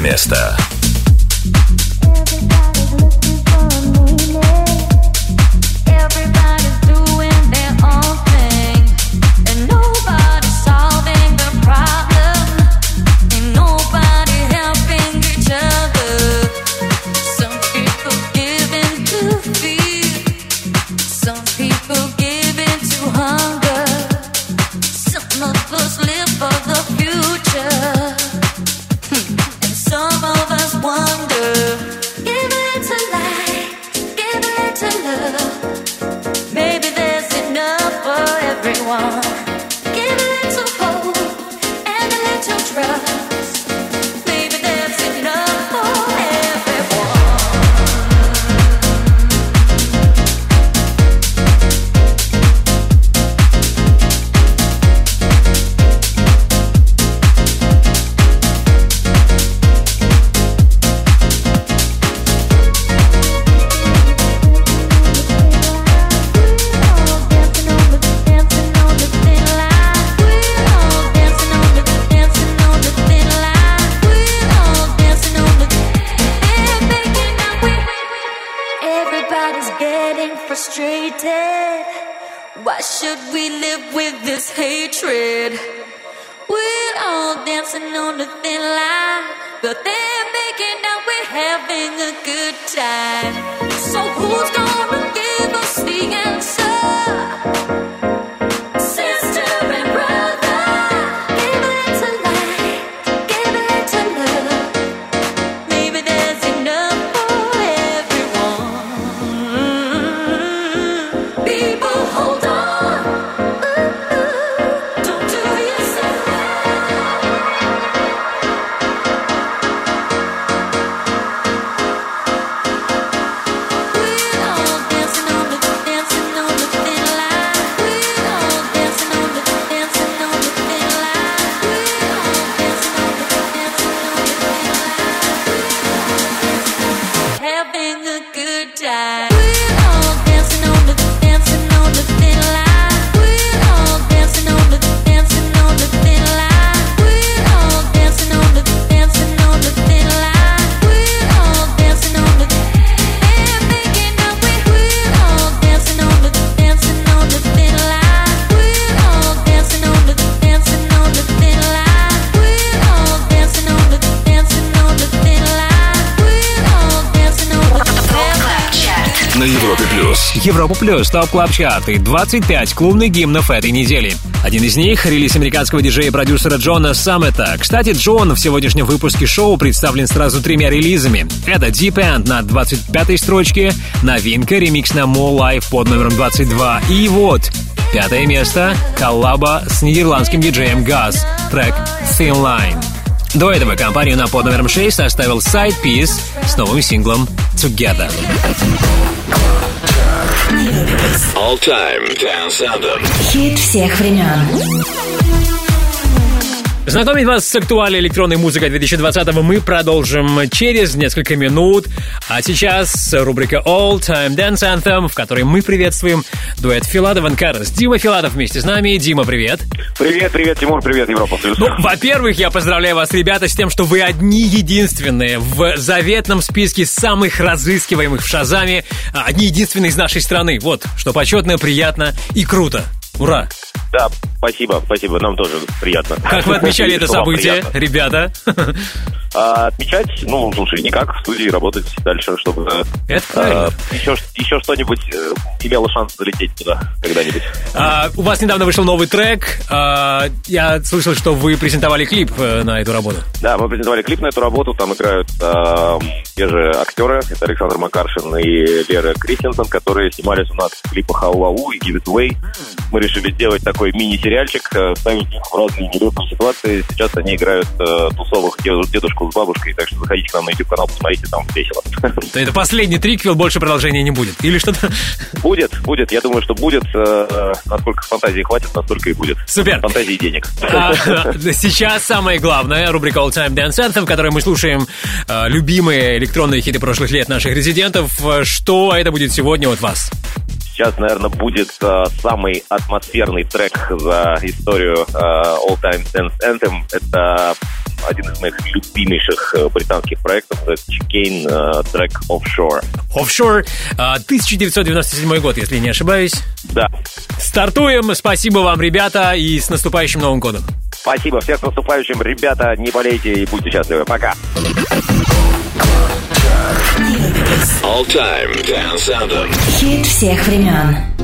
Mesta. 0.07 0.66
should 83.01 83.19
we 83.31 83.51
live 83.51 83.95
with 83.95 84.25
this 84.25 84.49
hatred? 84.49 85.53
We're 86.49 86.97
all 87.05 87.45
dancing 87.45 87.95
on 87.95 88.19
a 88.21 88.27
thin 88.43 88.63
line, 88.63 89.25
but 89.61 89.85
they're 89.85 90.27
making 90.41 90.81
out 90.91 91.03
we're 91.07 91.29
having 91.29 91.93
a 92.01 92.13
good 92.25 92.57
time. 92.73 93.35
So 93.93 94.01
who's 94.01 94.51
gonna 94.57 95.13
give 95.13 95.53
us 95.53 95.75
the 95.83 96.01
answer? 96.27 97.46
Club 171.31 171.51
Chart 171.53 171.89
и 171.89 171.99
25 171.99 172.75
клубных 172.75 173.11
гимнов 173.11 173.51
этой 173.51 173.71
недели. 173.71 174.15
Один 174.43 174.65
из 174.65 174.77
них— 174.77 175.07
релиз 175.07 175.37
американского 175.37 175.83
диджея 175.83 176.09
и 176.09 176.11
продюсера 176.11 176.57
Джона 176.57 176.95
Саммита. 176.95 177.57
Кстати, 177.59 177.91
Джон 177.91 178.35
в 178.35 178.39
сегодняшнем 178.39 178.87
выпуске 178.87 179.27
шоу 179.27 179.57
представлен 179.57 180.07
сразу 180.07 180.43
тремя 180.43 180.71
релизами. 180.71 181.27
Это 181.47 181.67
Deep 181.67 181.95
End 181.95 182.29
на 182.29 182.41
25-й 182.41 183.19
строчке, 183.19 183.73
новинка, 184.03 184.57
ремикс 184.57 184.95
на 184.95 185.01
More 185.01 185.39
Life 185.39 185.65
под 185.71 185.89
номером 185.89 186.11
22 186.11 186.81
и 186.91 187.09
вот 187.09 187.51
Пятое 187.93 188.27
место— 188.27 188.77
коллаба 188.99 189.63
с 189.69 189.83
нидерландским 189.83 190.41
диджеем 190.41 190.85
Guz, 190.85 191.19
трек 191.51 191.75
Thin 192.19 192.35
Line. 192.35 192.85
До 193.35 193.51
этого 193.51 193.75
компанию 193.77 194.17
на 194.17 194.27
под 194.29 194.47
номером 194.47 194.69
6 194.69 195.01
оставил 195.01 195.39
Sidepiece 195.39 196.21
с 196.47 196.57
новым 196.57 196.83
синглом 196.83 197.29
Together. 197.55 198.11
All 201.37 201.57
Time 201.59 202.05
Dance 202.19 202.61
Anthem. 202.67 203.01
Хит 203.31 203.59
всех 203.59 204.01
времен. 204.01 205.06
Знакомить 206.87 207.27
вас 207.27 207.45
с 207.45 207.55
актуальной 207.57 207.99
электронной 207.99 208.37
музыкой 208.37 208.71
2020 208.71 209.35
мы 209.43 209.61
продолжим 209.61 210.49
через 210.51 210.95
несколько 210.95 211.35
минут. 211.35 211.87
А 212.29 212.41
сейчас 212.43 213.13
рубрика 213.13 213.61
All 213.67 213.99
Time 213.99 214.37
Dance 214.37 214.63
Anthem, 214.63 215.09
в 215.09 215.15
которой 215.15 215.43
мы 215.43 215.63
приветствуем 215.63 216.23
дуэт 216.59 216.85
Филадов 216.85 217.31
и 217.31 217.35
Карас. 217.35 217.73
Дима 217.73 217.99
Филадов 217.99 218.35
вместе 218.35 218.61
с 218.61 218.65
нами. 218.65 218.97
Дима, 218.99 219.25
привет. 219.25 219.63
Привет, 219.99 220.31
привет, 220.31 220.61
Тимур, 220.61 220.81
привет, 220.81 221.09
Европа 221.09 221.37
Плюс. 221.39 221.59
Ну, 221.59 221.67
во-первых, 221.81 222.39
я 222.39 222.51
поздравляю 222.51 222.95
вас, 222.95 223.11
ребята, 223.13 223.49
с 223.49 223.57
тем, 223.57 223.69
что 223.69 223.83
вы 223.83 224.01
одни 224.01 224.43
единственные 224.43 225.41
в 225.41 225.77
заветном 225.77 226.41
списке 226.41 226.87
самых 226.87 227.41
разыскиваемых 227.41 228.23
в 228.23 228.29
Шазаме, 228.29 228.85
одни 229.13 229.47
единственные 229.47 229.89
из 229.89 229.97
нашей 229.97 230.21
страны. 230.21 230.61
Вот, 230.63 230.85
что 230.97 231.13
почетно, 231.13 231.59
приятно 231.59 232.15
и 232.35 232.45
круто. 232.45 232.85
Ура! 233.19 233.49
Да, 233.93 234.09
спасибо, 234.39 234.83
спасибо, 234.85 235.19
нам 235.21 235.37
тоже 235.37 235.55
приятно. 235.81 236.17
Как 236.29 236.47
вы 236.47 236.57
отмечали 236.57 236.95
это 236.95 237.07
событие, 237.07 237.65
ребята? 237.73 238.33
А, 239.35 239.67
отмечать, 239.67 240.07
ну, 240.23 240.51
слушай, 240.55 240.81
никак, 240.81 241.15
в 241.15 241.21
студии 241.21 241.51
работать 241.51 241.85
дальше, 242.03 242.35
чтобы 242.39 242.71
Это 243.07 243.27
правильно. 243.35 243.67
а, 243.67 243.95
еще, 243.95 244.17
еще 244.35 244.59
что-нибудь 244.61 245.01
э, 245.13 245.35
имело 245.63 245.91
шанс 245.91 246.17
залететь 246.17 246.55
туда 246.55 246.81
когда-нибудь. 247.03 247.43
А, 247.75 248.09
у 248.17 248.23
вас 248.23 248.41
недавно 248.41 248.65
вышел 248.65 248.83
новый 248.85 249.07
трек. 249.07 249.61
А, 249.69 250.29
я 250.47 250.83
слышал, 250.83 251.15
что 251.15 251.35
вы 251.35 251.59
презентовали 251.59 252.07
клип 252.07 252.33
э, 252.39 252.63
на 252.63 252.81
эту 252.81 252.95
работу. 252.95 253.19
Да, 253.43 253.59
мы 253.59 253.69
презентовали 253.69 254.01
клип 254.01 254.21
на 254.21 254.29
эту 254.29 254.41
работу, 254.41 254.73
там 254.73 254.95
играют 254.95 255.29
а, 255.43 255.99
те 256.35 256.49
же 256.49 256.71
актеры, 256.71 257.21
это 257.29 257.45
Александр 257.45 257.77
Макаршин 257.77 258.35
и 258.39 258.91
Лера 258.91 259.13
Кристенсен, 259.15 259.67
которые 259.67 260.11
снимались 260.13 260.51
у 260.51 260.55
нас 260.55 260.71
в 260.83 260.91
клипах 260.91 261.23
Ау-Ау 261.25 261.73
и 261.73 261.79
Give 261.79 262.01
It 262.01 262.05
Away. 262.05 262.35
Мы 262.91 263.01
решили 263.01 263.31
сделать 263.33 263.63
такой 263.77 263.93
мини-сериальчик, 263.93 264.69
э, 264.75 264.95
ставить 264.97 265.29
их 265.35 265.43
в 265.53 265.55
разные 265.55 265.89
нелепые 265.89 266.27
ситуации. 266.31 266.83
Сейчас 266.91 267.15
они 267.17 267.37
играют 267.37 267.69
э, 267.79 268.09
тусовых 268.17 268.57
деду- 268.65 268.87
дедушку 268.91 269.31
с 269.31 269.35
бабушкой, 269.35 269.75
так 269.75 269.87
что 269.87 269.99
заходите 269.99 270.31
к 270.31 270.35
нам 270.35 270.47
на 270.47 270.51
YouTube-канал, 270.51 270.87
посмотрите, 270.87 271.27
там 271.31 271.47
весело. 271.55 271.83
Это 272.35 272.53
последний 272.55 272.99
триквел, 272.99 273.35
больше 273.35 273.61
продолжения 273.61 274.03
не 274.03 274.13
будет. 274.13 274.43
Или 274.43 274.57
что-то... 274.59 274.91
Будет, 275.43 275.79
будет, 275.83 276.11
я 276.11 276.23
думаю, 276.23 276.41
что 276.41 276.55
будет, 276.55 276.85
э, 276.95 277.53
насколько 277.67 278.03
фантазии 278.03 278.43
хватит, 278.43 278.75
настолько 278.75 279.11
и 279.11 279.13
будет. 279.13 279.37
Супер. 279.47 279.81
Фантазии 279.81 280.15
и 280.15 280.19
денег. 280.19 280.49
А, 280.63 280.95
Сейчас 281.53 282.05
самое 282.05 282.39
главное, 282.39 282.91
рубрика 282.91 283.19
All 283.19 283.29
Time 283.31 283.51
Dance 283.55 283.79
Anthem, 283.79 284.03
в 284.03 284.07
которой 284.07 284.31
мы 284.31 284.41
слушаем 284.41 284.87
э, 285.29 285.49
любимые 285.49 286.17
электронные 286.17 286.63
хиты 286.63 286.81
прошлых 286.81 287.11
лет 287.11 287.29
наших 287.29 287.55
резидентов. 287.55 288.25
Э, 288.25 288.43
Что 288.45 288.97
это 288.97 289.13
будет 289.13 289.33
сегодня 289.33 289.69
от 289.69 289.83
вас? 289.83 290.11
Сейчас, 290.77 290.99
наверное, 290.99 291.31
будет 291.31 291.71
э, 291.81 292.05
самый 292.21 292.63
атмосферный 292.69 293.45
трек 293.45 293.73
за 293.99 294.39
историю 294.43 295.07
э, 295.09 295.15
All 295.15 295.81
Time 295.81 296.05
Dance 296.13 296.35
Anthem. 296.45 296.83
Это 296.93 297.55
один 298.07 298.31
из 298.31 298.39
моих 298.43 298.55
любимейших 298.75 299.55
э, 299.57 299.69
британских 299.71 300.21
проектов. 300.21 300.63
Это 300.65 300.75
Chicane 300.75 301.49
э, 301.49 301.83
трек 301.91 302.11
Offshore. 302.29 302.85
Offshore, 303.15 303.67
э, 303.93 303.95
1997 303.97 305.39
год, 305.39 305.57
если 305.57 305.79
не 305.79 305.89
ошибаюсь. 305.89 306.35
Да. 306.65 306.89
Стартуем. 307.39 308.15
Спасибо 308.15 308.59
вам, 308.59 308.79
ребята, 308.79 309.33
и 309.33 309.59
с 309.59 309.71
наступающим 309.71 310.21
Новым 310.21 310.41
годом. 310.41 310.63
Спасибо. 310.93 311.41
Всех 311.41 311.59
с 311.59 311.63
наступающим. 311.63 312.21
Ребята, 312.21 312.77
не 312.77 312.91
болейте 312.91 313.33
и 313.33 313.47
будьте 313.47 313.71
счастливы. 313.71 314.05
Пока. 314.05 314.35
All 317.83 318.05
Time 318.05 318.53
Dance 318.63 319.11
Anthem. 319.11 319.53
Хит 319.79 320.07
всех 320.07 320.47
времен. 320.47 321.16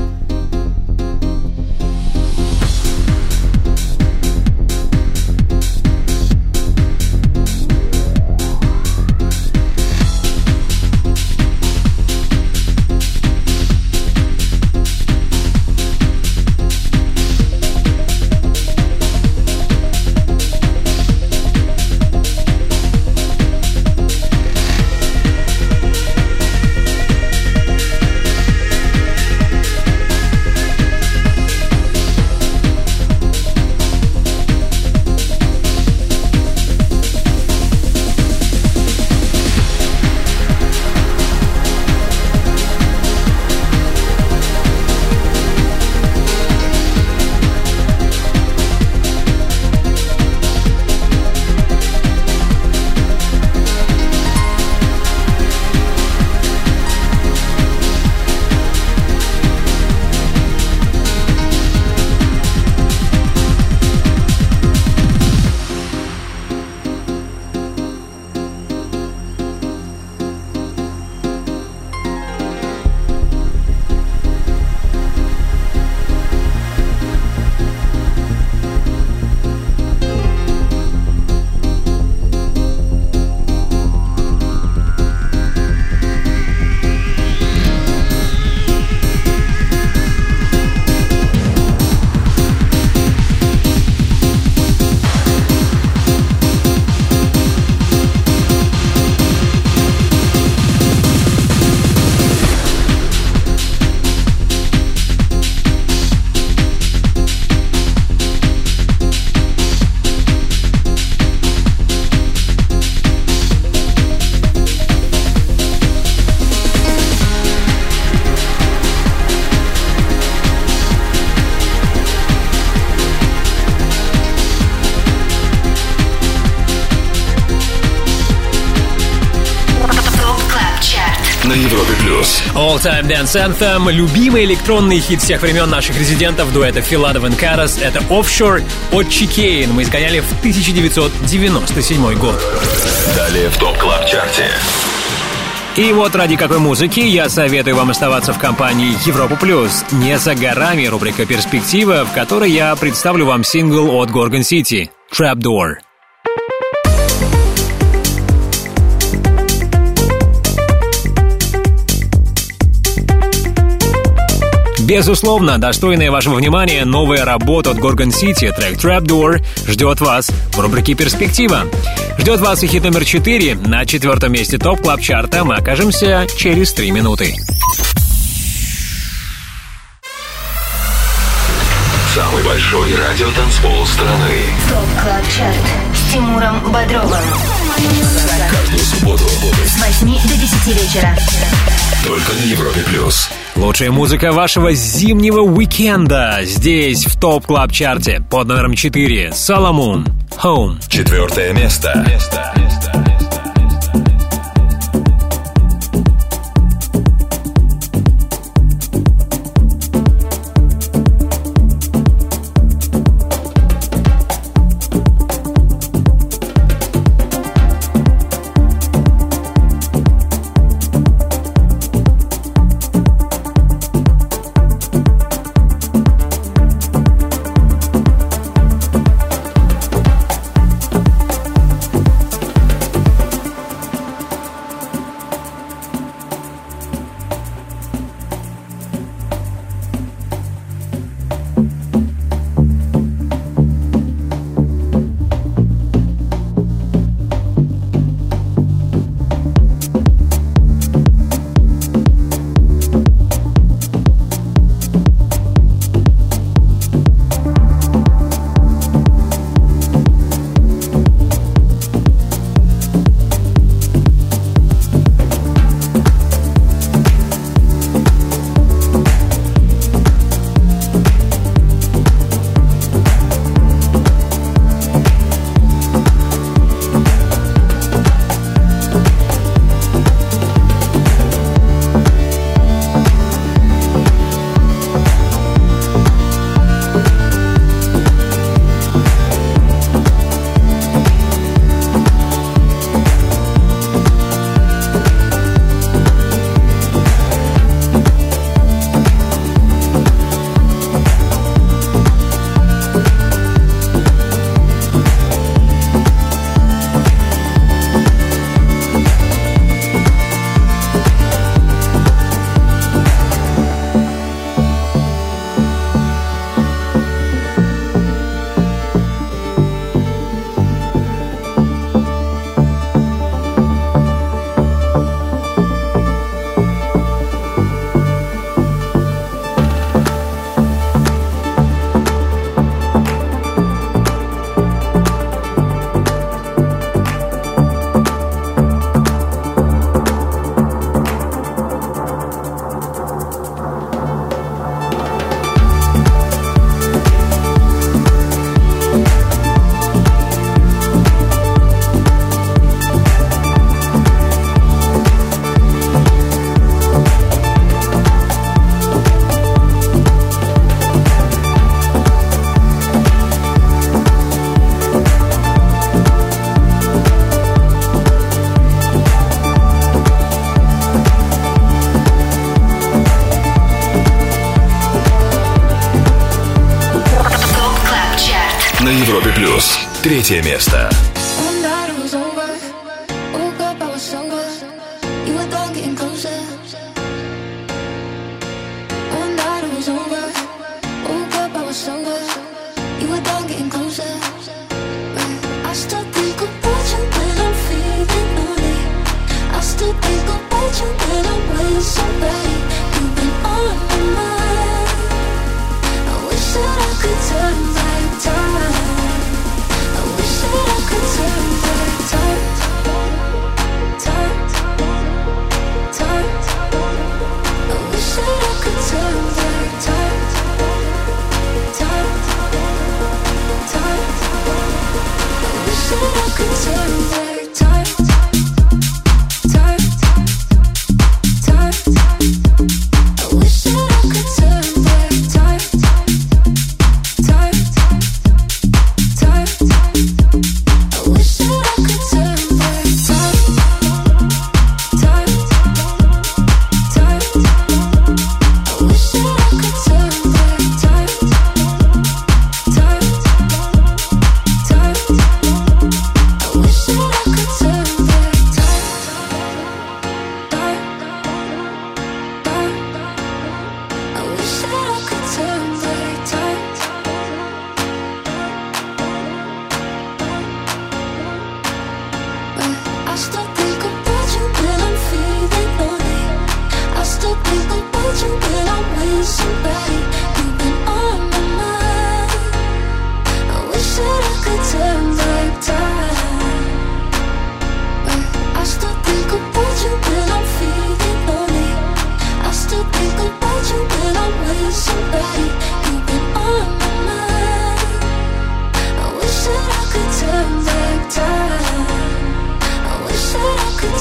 All 132.63 132.79
Time 132.79 133.09
Dance 133.09 133.35
Anthem, 133.35 133.91
любимый 133.91 134.45
электронный 134.45 135.01
хит 135.01 135.21
всех 135.21 135.43
времен 135.43 135.69
наших 135.69 135.99
резидентов 135.99 136.53
дуэта 136.53 136.81
Филатов 136.81 137.29
и 137.29 137.35
Карас. 137.35 137.77
Это 137.77 137.99
Offshore 138.09 138.63
от 138.93 139.09
Chicane. 139.09 139.73
Мы 139.73 139.83
изгоняли 139.83 140.21
в 140.21 140.31
1997 140.39 142.15
год. 142.15 142.41
Далее 143.17 143.49
в 143.49 143.57
Top 143.57 143.77
Club 143.79 144.07
Chart 144.07 144.35
е. 144.35 144.47
И 145.75 145.93
вот 145.93 146.15
ради 146.15 146.37
какой 146.37 146.61
музыки 146.61 147.01
я 147.01 147.29
советую 147.29 147.75
вам 147.75 147.91
оставаться 147.91 148.33
в 148.33 148.39
компании 148.39 148.95
Европа 149.07 149.35
Плюс. 149.35 149.85
Не 149.91 150.17
за 150.17 150.37
горами 150.37 150.87
рубрика 150.87 151.27
«Перспектива», 151.27 152.05
в 152.05 152.15
которой 152.15 152.53
я 152.53 152.77
представлю 152.77 153.27
вам 153.27 153.43
сингл 153.43 153.91
от 153.97 154.11
Gorgon 154.11 154.43
City 154.43 154.89
«Trapdoor». 155.13 155.79
Безусловно, 164.83 165.59
достойная 165.59 166.11
вашего 166.11 166.35
внимания 166.35 166.85
новая 166.85 167.25
работа 167.25 167.71
от 167.71 167.79
Gorgon 167.79 168.09
City, 168.09 168.53
трек 168.55 168.79
Trapdoor, 168.79 169.45
ждет 169.67 170.01
вас 170.01 170.31
в 170.53 170.59
рубрике 170.59 170.95
«Перспектива». 170.95 171.63
Ждет 172.19 172.41
вас 172.41 172.63
и 172.63 172.67
хит 172.67 172.83
номер 172.83 173.05
4 173.05 173.55
на 173.55 173.87
четвертом 173.87 174.33
месте 174.33 174.59
топ 174.59 174.81
клаб 174.81 175.01
чарта 175.01 175.45
Мы 175.45 175.55
окажемся 175.55 176.27
через 176.37 176.73
3 176.73 176.91
минуты. 176.91 177.37
Большой 182.63 182.95
радиотанцпол 182.95 183.87
страны. 183.87 184.31
ТОП 184.69 185.03
КЛАБ 185.03 185.25
ЧАРТ 185.37 185.57
с 185.97 186.13
Тимуром 186.13 186.61
Бодровым. 186.73 187.19
Каждую 188.51 188.79
субботу 188.79 189.25
С 189.67 190.01
8 190.01 190.29
до 190.29 190.37
10 190.37 190.67
вечера. 190.69 191.17
только 192.05 192.33
на 192.35 192.45
Европе 192.45 192.81
плюс. 192.87 193.29
Лучшая 193.57 193.91
музыка 193.91 194.31
вашего 194.31 194.73
зимнего 194.75 195.41
уикенда 195.41 196.39
здесь, 196.45 197.05
в 197.05 197.19
Top 197.19 197.47
Club 197.47 197.73
Chart 197.73 198.14
е 198.14 198.23
под 198.31 198.47
номером 198.47 198.75
4 198.77 199.33
Solomun 199.33 200.07
Home. 200.41 200.77
Четвертое 200.89 201.53
место. 201.55 202.07
ТОП 202.09 202.72
Третье 380.23 380.41
место. 380.41 380.92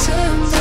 Sometimes 0.02 0.61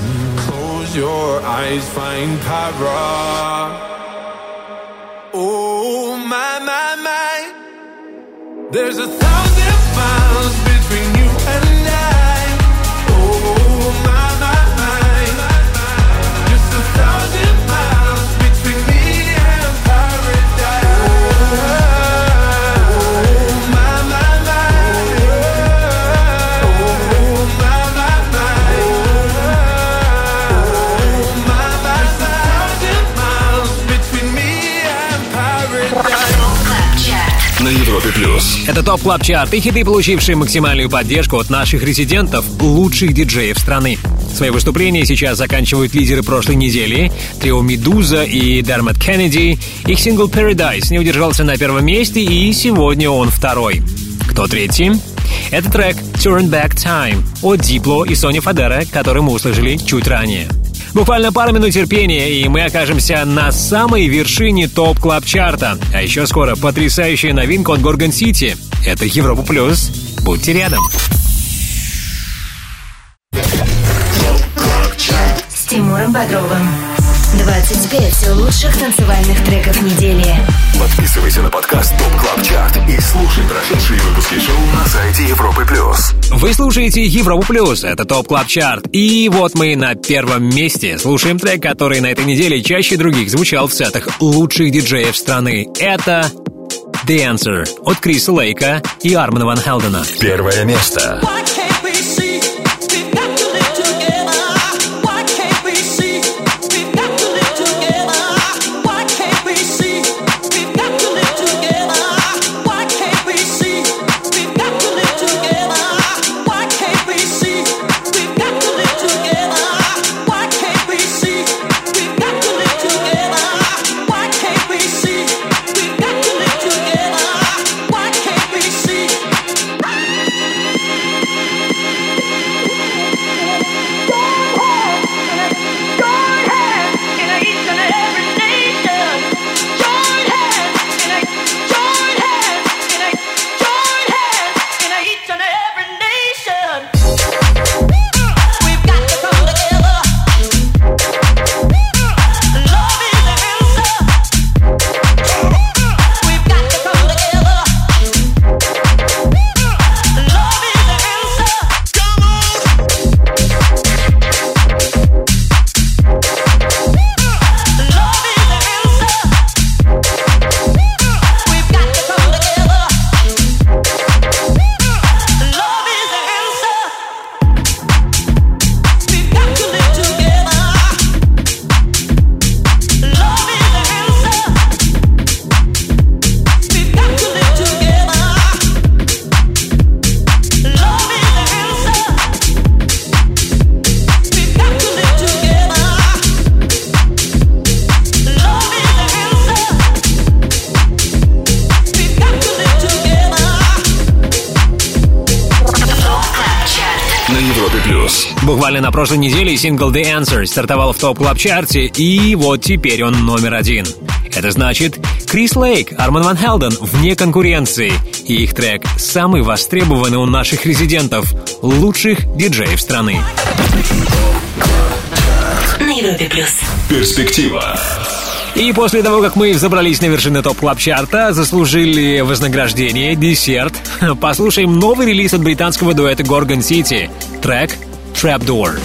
Close 0.91 1.03
your 1.03 1.41
eyes, 1.43 1.87
find 1.93 2.37
para. 2.41 3.79
Oh 5.33 6.17
my 6.17 6.59
my 6.59 6.95
my, 7.07 8.69
there's 8.71 8.97
a 8.97 9.07
thousand 9.07 9.95
miles 9.95 10.60
плюс. 38.13 38.59
Это 38.67 38.83
Top 38.83 39.01
Club 39.01 39.23
Chart 39.23 39.53
и 39.53 39.59
хиты, 39.59 39.83
получившие 39.83 40.35
максимальную 40.35 40.89
поддержку 40.89 41.37
от 41.37 41.49
наших 41.49 41.83
резидентов, 41.83 42.45
лучших 42.59 43.13
диджеев 43.13 43.57
страны. 43.57 43.97
Свои 44.35 44.49
выступления 44.49 45.05
сейчас 45.05 45.37
заканчивают 45.37 45.93
лидеры 45.93 46.23
прошлой 46.23 46.55
недели 46.55 47.11
трио 47.41 47.61
«Meduza» 47.61 48.23
и 48.23 48.61
Дермот 48.61 48.97
Кеннеди. 48.97 49.59
Их 49.85 49.99
сингл 49.99 50.27
«Paradise» 50.27 50.91
не 50.91 50.99
удержался 50.99 51.43
на 51.43 51.57
первом 51.57 51.85
месте, 51.85 52.21
и 52.21 52.53
сегодня 52.53 53.09
он 53.09 53.29
второй. 53.29 53.81
Кто 54.29 54.47
третий? 54.47 54.91
Это 55.51 55.71
трек 55.71 55.97
«Turn 56.15 56.49
Back 56.49 56.75
Time» 56.75 57.23
от 57.41 57.59
Diplo 57.59 58.05
и 58.05 58.15
Сонни 58.15 58.39
Фодера, 58.39 58.83
который 58.91 59.21
мы 59.21 59.33
услышали 59.33 59.77
чуть 59.77 60.07
ранее. 60.07 60.47
Буквально 60.93 61.31
пару 61.31 61.53
минут 61.53 61.71
терпения, 61.71 62.31
и 62.31 62.47
мы 62.47 62.63
окажемся 62.63 63.23
на 63.25 63.51
самой 63.51 64.07
вершине 64.07 64.67
Top 64.67 64.99
Club 64.99 65.25
Chart 65.25 65.68
а 65.68 65.77
А 65.93 66.01
еще 66.01 66.27
скоро 66.27 66.55
потрясающая 66.55 67.33
новинка 67.33 67.71
от 67.71 67.81
Gorgon 67.81 68.11
City. 68.11 68.57
Это 68.85 69.05
Европа 69.05 69.43
Плюс. 69.43 69.89
Будьте 70.23 70.53
рядом. 70.53 70.79
С 75.49 75.65
Тимуром 75.67 76.11
Бодровым. 76.11 77.00
25 77.61 78.29
лучших 78.37 78.75
танцевальных 78.75 79.43
треков 79.45 79.79
недели. 79.83 80.25
Подписывайся 80.79 81.43
на 81.43 81.49
подкаст 81.51 81.93
Top 81.95 82.19
Club 82.19 82.41
Chart 82.41 82.75
и 82.89 82.99
слушай 82.99 83.43
прошедшие 83.47 83.99
выпуски 84.01 84.33
шоу 84.39 84.57
на 84.73 84.83
сайте 84.87 85.27
Европы 85.27 85.63
плюс. 85.63 86.11
Вы 86.31 86.53
слушаете 86.55 87.03
Европу 87.03 87.45
Плюс, 87.45 87.83
это 87.83 88.03
Top 88.03 88.27
Club 88.29 88.47
Chart. 88.47 88.87
И 88.93 89.29
вот 89.29 89.53
мы 89.53 89.75
на 89.75 89.93
первом 89.93 90.49
месте 90.49 90.97
слушаем 90.97 91.37
трек, 91.37 91.61
который 91.61 91.99
на 91.99 92.07
этой 92.07 92.25
неделе 92.25 92.63
чаще 92.63 92.97
других 92.97 93.29
звучал 93.29 93.67
в 93.67 93.73
сетах 93.75 94.07
лучших 94.19 94.71
диджеев 94.71 95.15
страны. 95.15 95.67
Это 95.77 96.31
The 97.05 97.31
Answer 97.31 97.67
от 97.83 97.97
Криса 97.97 98.31
Лейка 98.31 98.81
и 99.03 99.13
Армана 99.13 99.45
Ван 99.45 99.59
Хелдена. 99.59 100.03
Первое 100.19 100.63
место. 100.65 101.19
Why 101.21 101.50
прошлой 209.01 209.17
неделе 209.17 209.57
сингл 209.57 209.89
The 209.91 210.03
Answer 210.19 210.45
стартовал 210.45 210.93
в 210.93 210.99
топ 210.99 211.17
клаб 211.17 211.35
чарте 211.35 211.87
и 211.87 212.35
вот 212.35 212.61
теперь 212.61 213.03
он 213.03 213.25
номер 213.25 213.55
один. 213.55 213.83
Это 214.31 214.51
значит, 214.51 214.99
Крис 215.27 215.55
Лейк, 215.55 215.99
Арман 215.99 216.21
Ван 216.21 216.37
Хелден 216.37 216.71
вне 216.79 217.15
конкуренции. 217.15 217.91
И 218.27 218.43
их 218.43 218.53
трек 218.53 218.83
самый 218.99 219.41
востребованный 219.41 220.19
у 220.19 220.27
наших 220.27 220.67
резидентов, 220.67 221.33
лучших 221.63 222.19
диджеев 222.37 222.79
страны. 222.79 223.19
На 225.79 225.91
Европе 225.91 226.29
плюс. 226.29 226.59
Перспектива. 226.87 227.79
И 228.53 228.71
после 228.71 229.01
того, 229.01 229.23
как 229.23 229.35
мы 229.35 229.55
забрались 229.55 229.99
на 230.01 230.05
вершины 230.05 230.43
топ 230.43 230.59
клаб 230.59 230.77
чарта 230.77 231.33
заслужили 231.33 232.19
вознаграждение, 232.19 233.15
десерт, 233.15 233.73
послушаем 234.21 234.77
новый 234.77 235.07
релиз 235.07 235.33
от 235.33 235.41
британского 235.41 235.95
дуэта 235.95 236.21
Gorgon 236.21 236.59
City. 236.59 237.09
Трек 237.41 237.71
Trapdoor. 238.21 238.77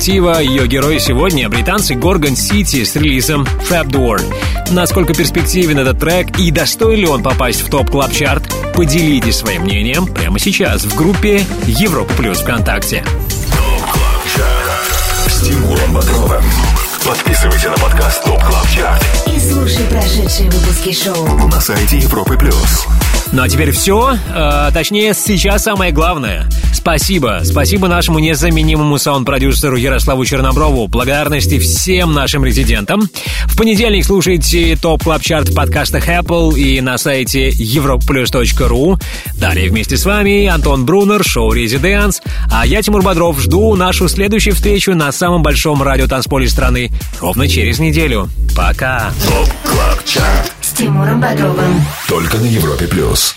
«Перспектива». 0.00 0.40
Ее 0.40 0.66
герои 0.66 0.96
сегодня— 0.96 1.46
британцы 1.50 1.94
Gorgon 1.94 2.34
City 2.34 2.84
с 2.84 2.96
релизом 2.96 3.46
Trapdoor. 3.68 4.22
Насколько 4.70 5.12
перспективен 5.12 5.78
этот 5.78 6.00
трек 6.00 6.38
и 6.38 6.50
достоин 6.50 7.00
ли 7.00 7.06
он 7.06 7.22
попасть 7.22 7.60
в 7.60 7.68
Top 7.68 7.90
Club 7.90 8.10
Chart 8.10 8.42
поделитесь 8.74 9.36
своим 9.36 9.64
мнением 9.64 10.06
прямо 10.06 10.38
сейчас 10.38 10.84
в 10.84 10.96
группе 10.96 11.44
Европа 11.66 12.14
Плюс 12.14 12.38
ВКонтакте. 12.38 13.04
С 15.26 15.42
Тимуром 15.42 15.92
Бодровым. 15.92 16.44
Подписывайся 17.04 17.68
на 17.68 17.76
подкаст 17.76 18.24
Top 18.24 18.42
Club 18.42 18.70
Chart 18.70 19.04
И 19.26 19.38
слушай 19.38 19.84
прошедшие 19.84 20.50
выпуски 20.50 20.94
шоу. 20.94 21.48
на 21.48 21.60
сайте 21.60 21.98
Европы 21.98 22.38
Плюс. 22.38 22.86
Ну 23.32 23.42
а 23.42 23.48
теперь 23.48 23.70
все, 23.70 24.16
э, 24.34 24.70
точнее 24.72 25.12
сейчас 25.12 25.64
самое 25.64 25.92
главное. 25.92 26.48
Спасибо. 26.80 27.40
Спасибо 27.44 27.88
нашему 27.88 28.18
незаменимому 28.18 28.98
саунд-продюсеру 28.98 29.76
Ярославу 29.76 30.24
Черноброву. 30.24 30.88
Благодарности 30.88 31.58
всем 31.58 32.12
нашим 32.12 32.44
резидентам. 32.44 33.02
В 33.44 33.56
понедельник 33.56 34.04
слушайте 34.04 34.76
Top 34.76 35.04
Club 35.04 35.22
Chart 35.22 35.50
в 35.50 35.54
подкастах 35.54 36.08
Apple 36.08 36.58
и 36.58 36.80
на 36.80 36.98
сайте 36.98 37.50
europaplus.ru. 37.50 39.00
Далее 39.38 39.70
вместе 39.70 39.96
с 39.96 40.04
вами 40.04 40.46
Антон 40.46 40.84
Брунер, 40.84 41.22
шоу 41.22 41.52
«Residance». 41.52 42.22
А 42.50 42.66
я, 42.66 42.82
Тимур 42.82 43.02
Бодров, 43.02 43.38
жду 43.40 43.74
нашу 43.76 44.08
следующую 44.08 44.54
встречу 44.54 44.94
на 44.94 45.12
самом 45.12 45.42
большом 45.42 45.82
радиотанцполе 45.82 46.48
страны 46.48 46.90
ровно 47.20 47.46
через 47.48 47.78
неделю. 47.78 48.28
Пока. 48.56 49.12
Top 49.26 49.50
Club 49.64 50.04
Chart. 50.04 50.52
С 50.60 50.70
Тимуром 50.72 51.20
Бодровым. 51.20 51.84
Только 52.08 52.38
на 52.38 52.46
Европе 52.46 52.86
плюс. 52.86 53.36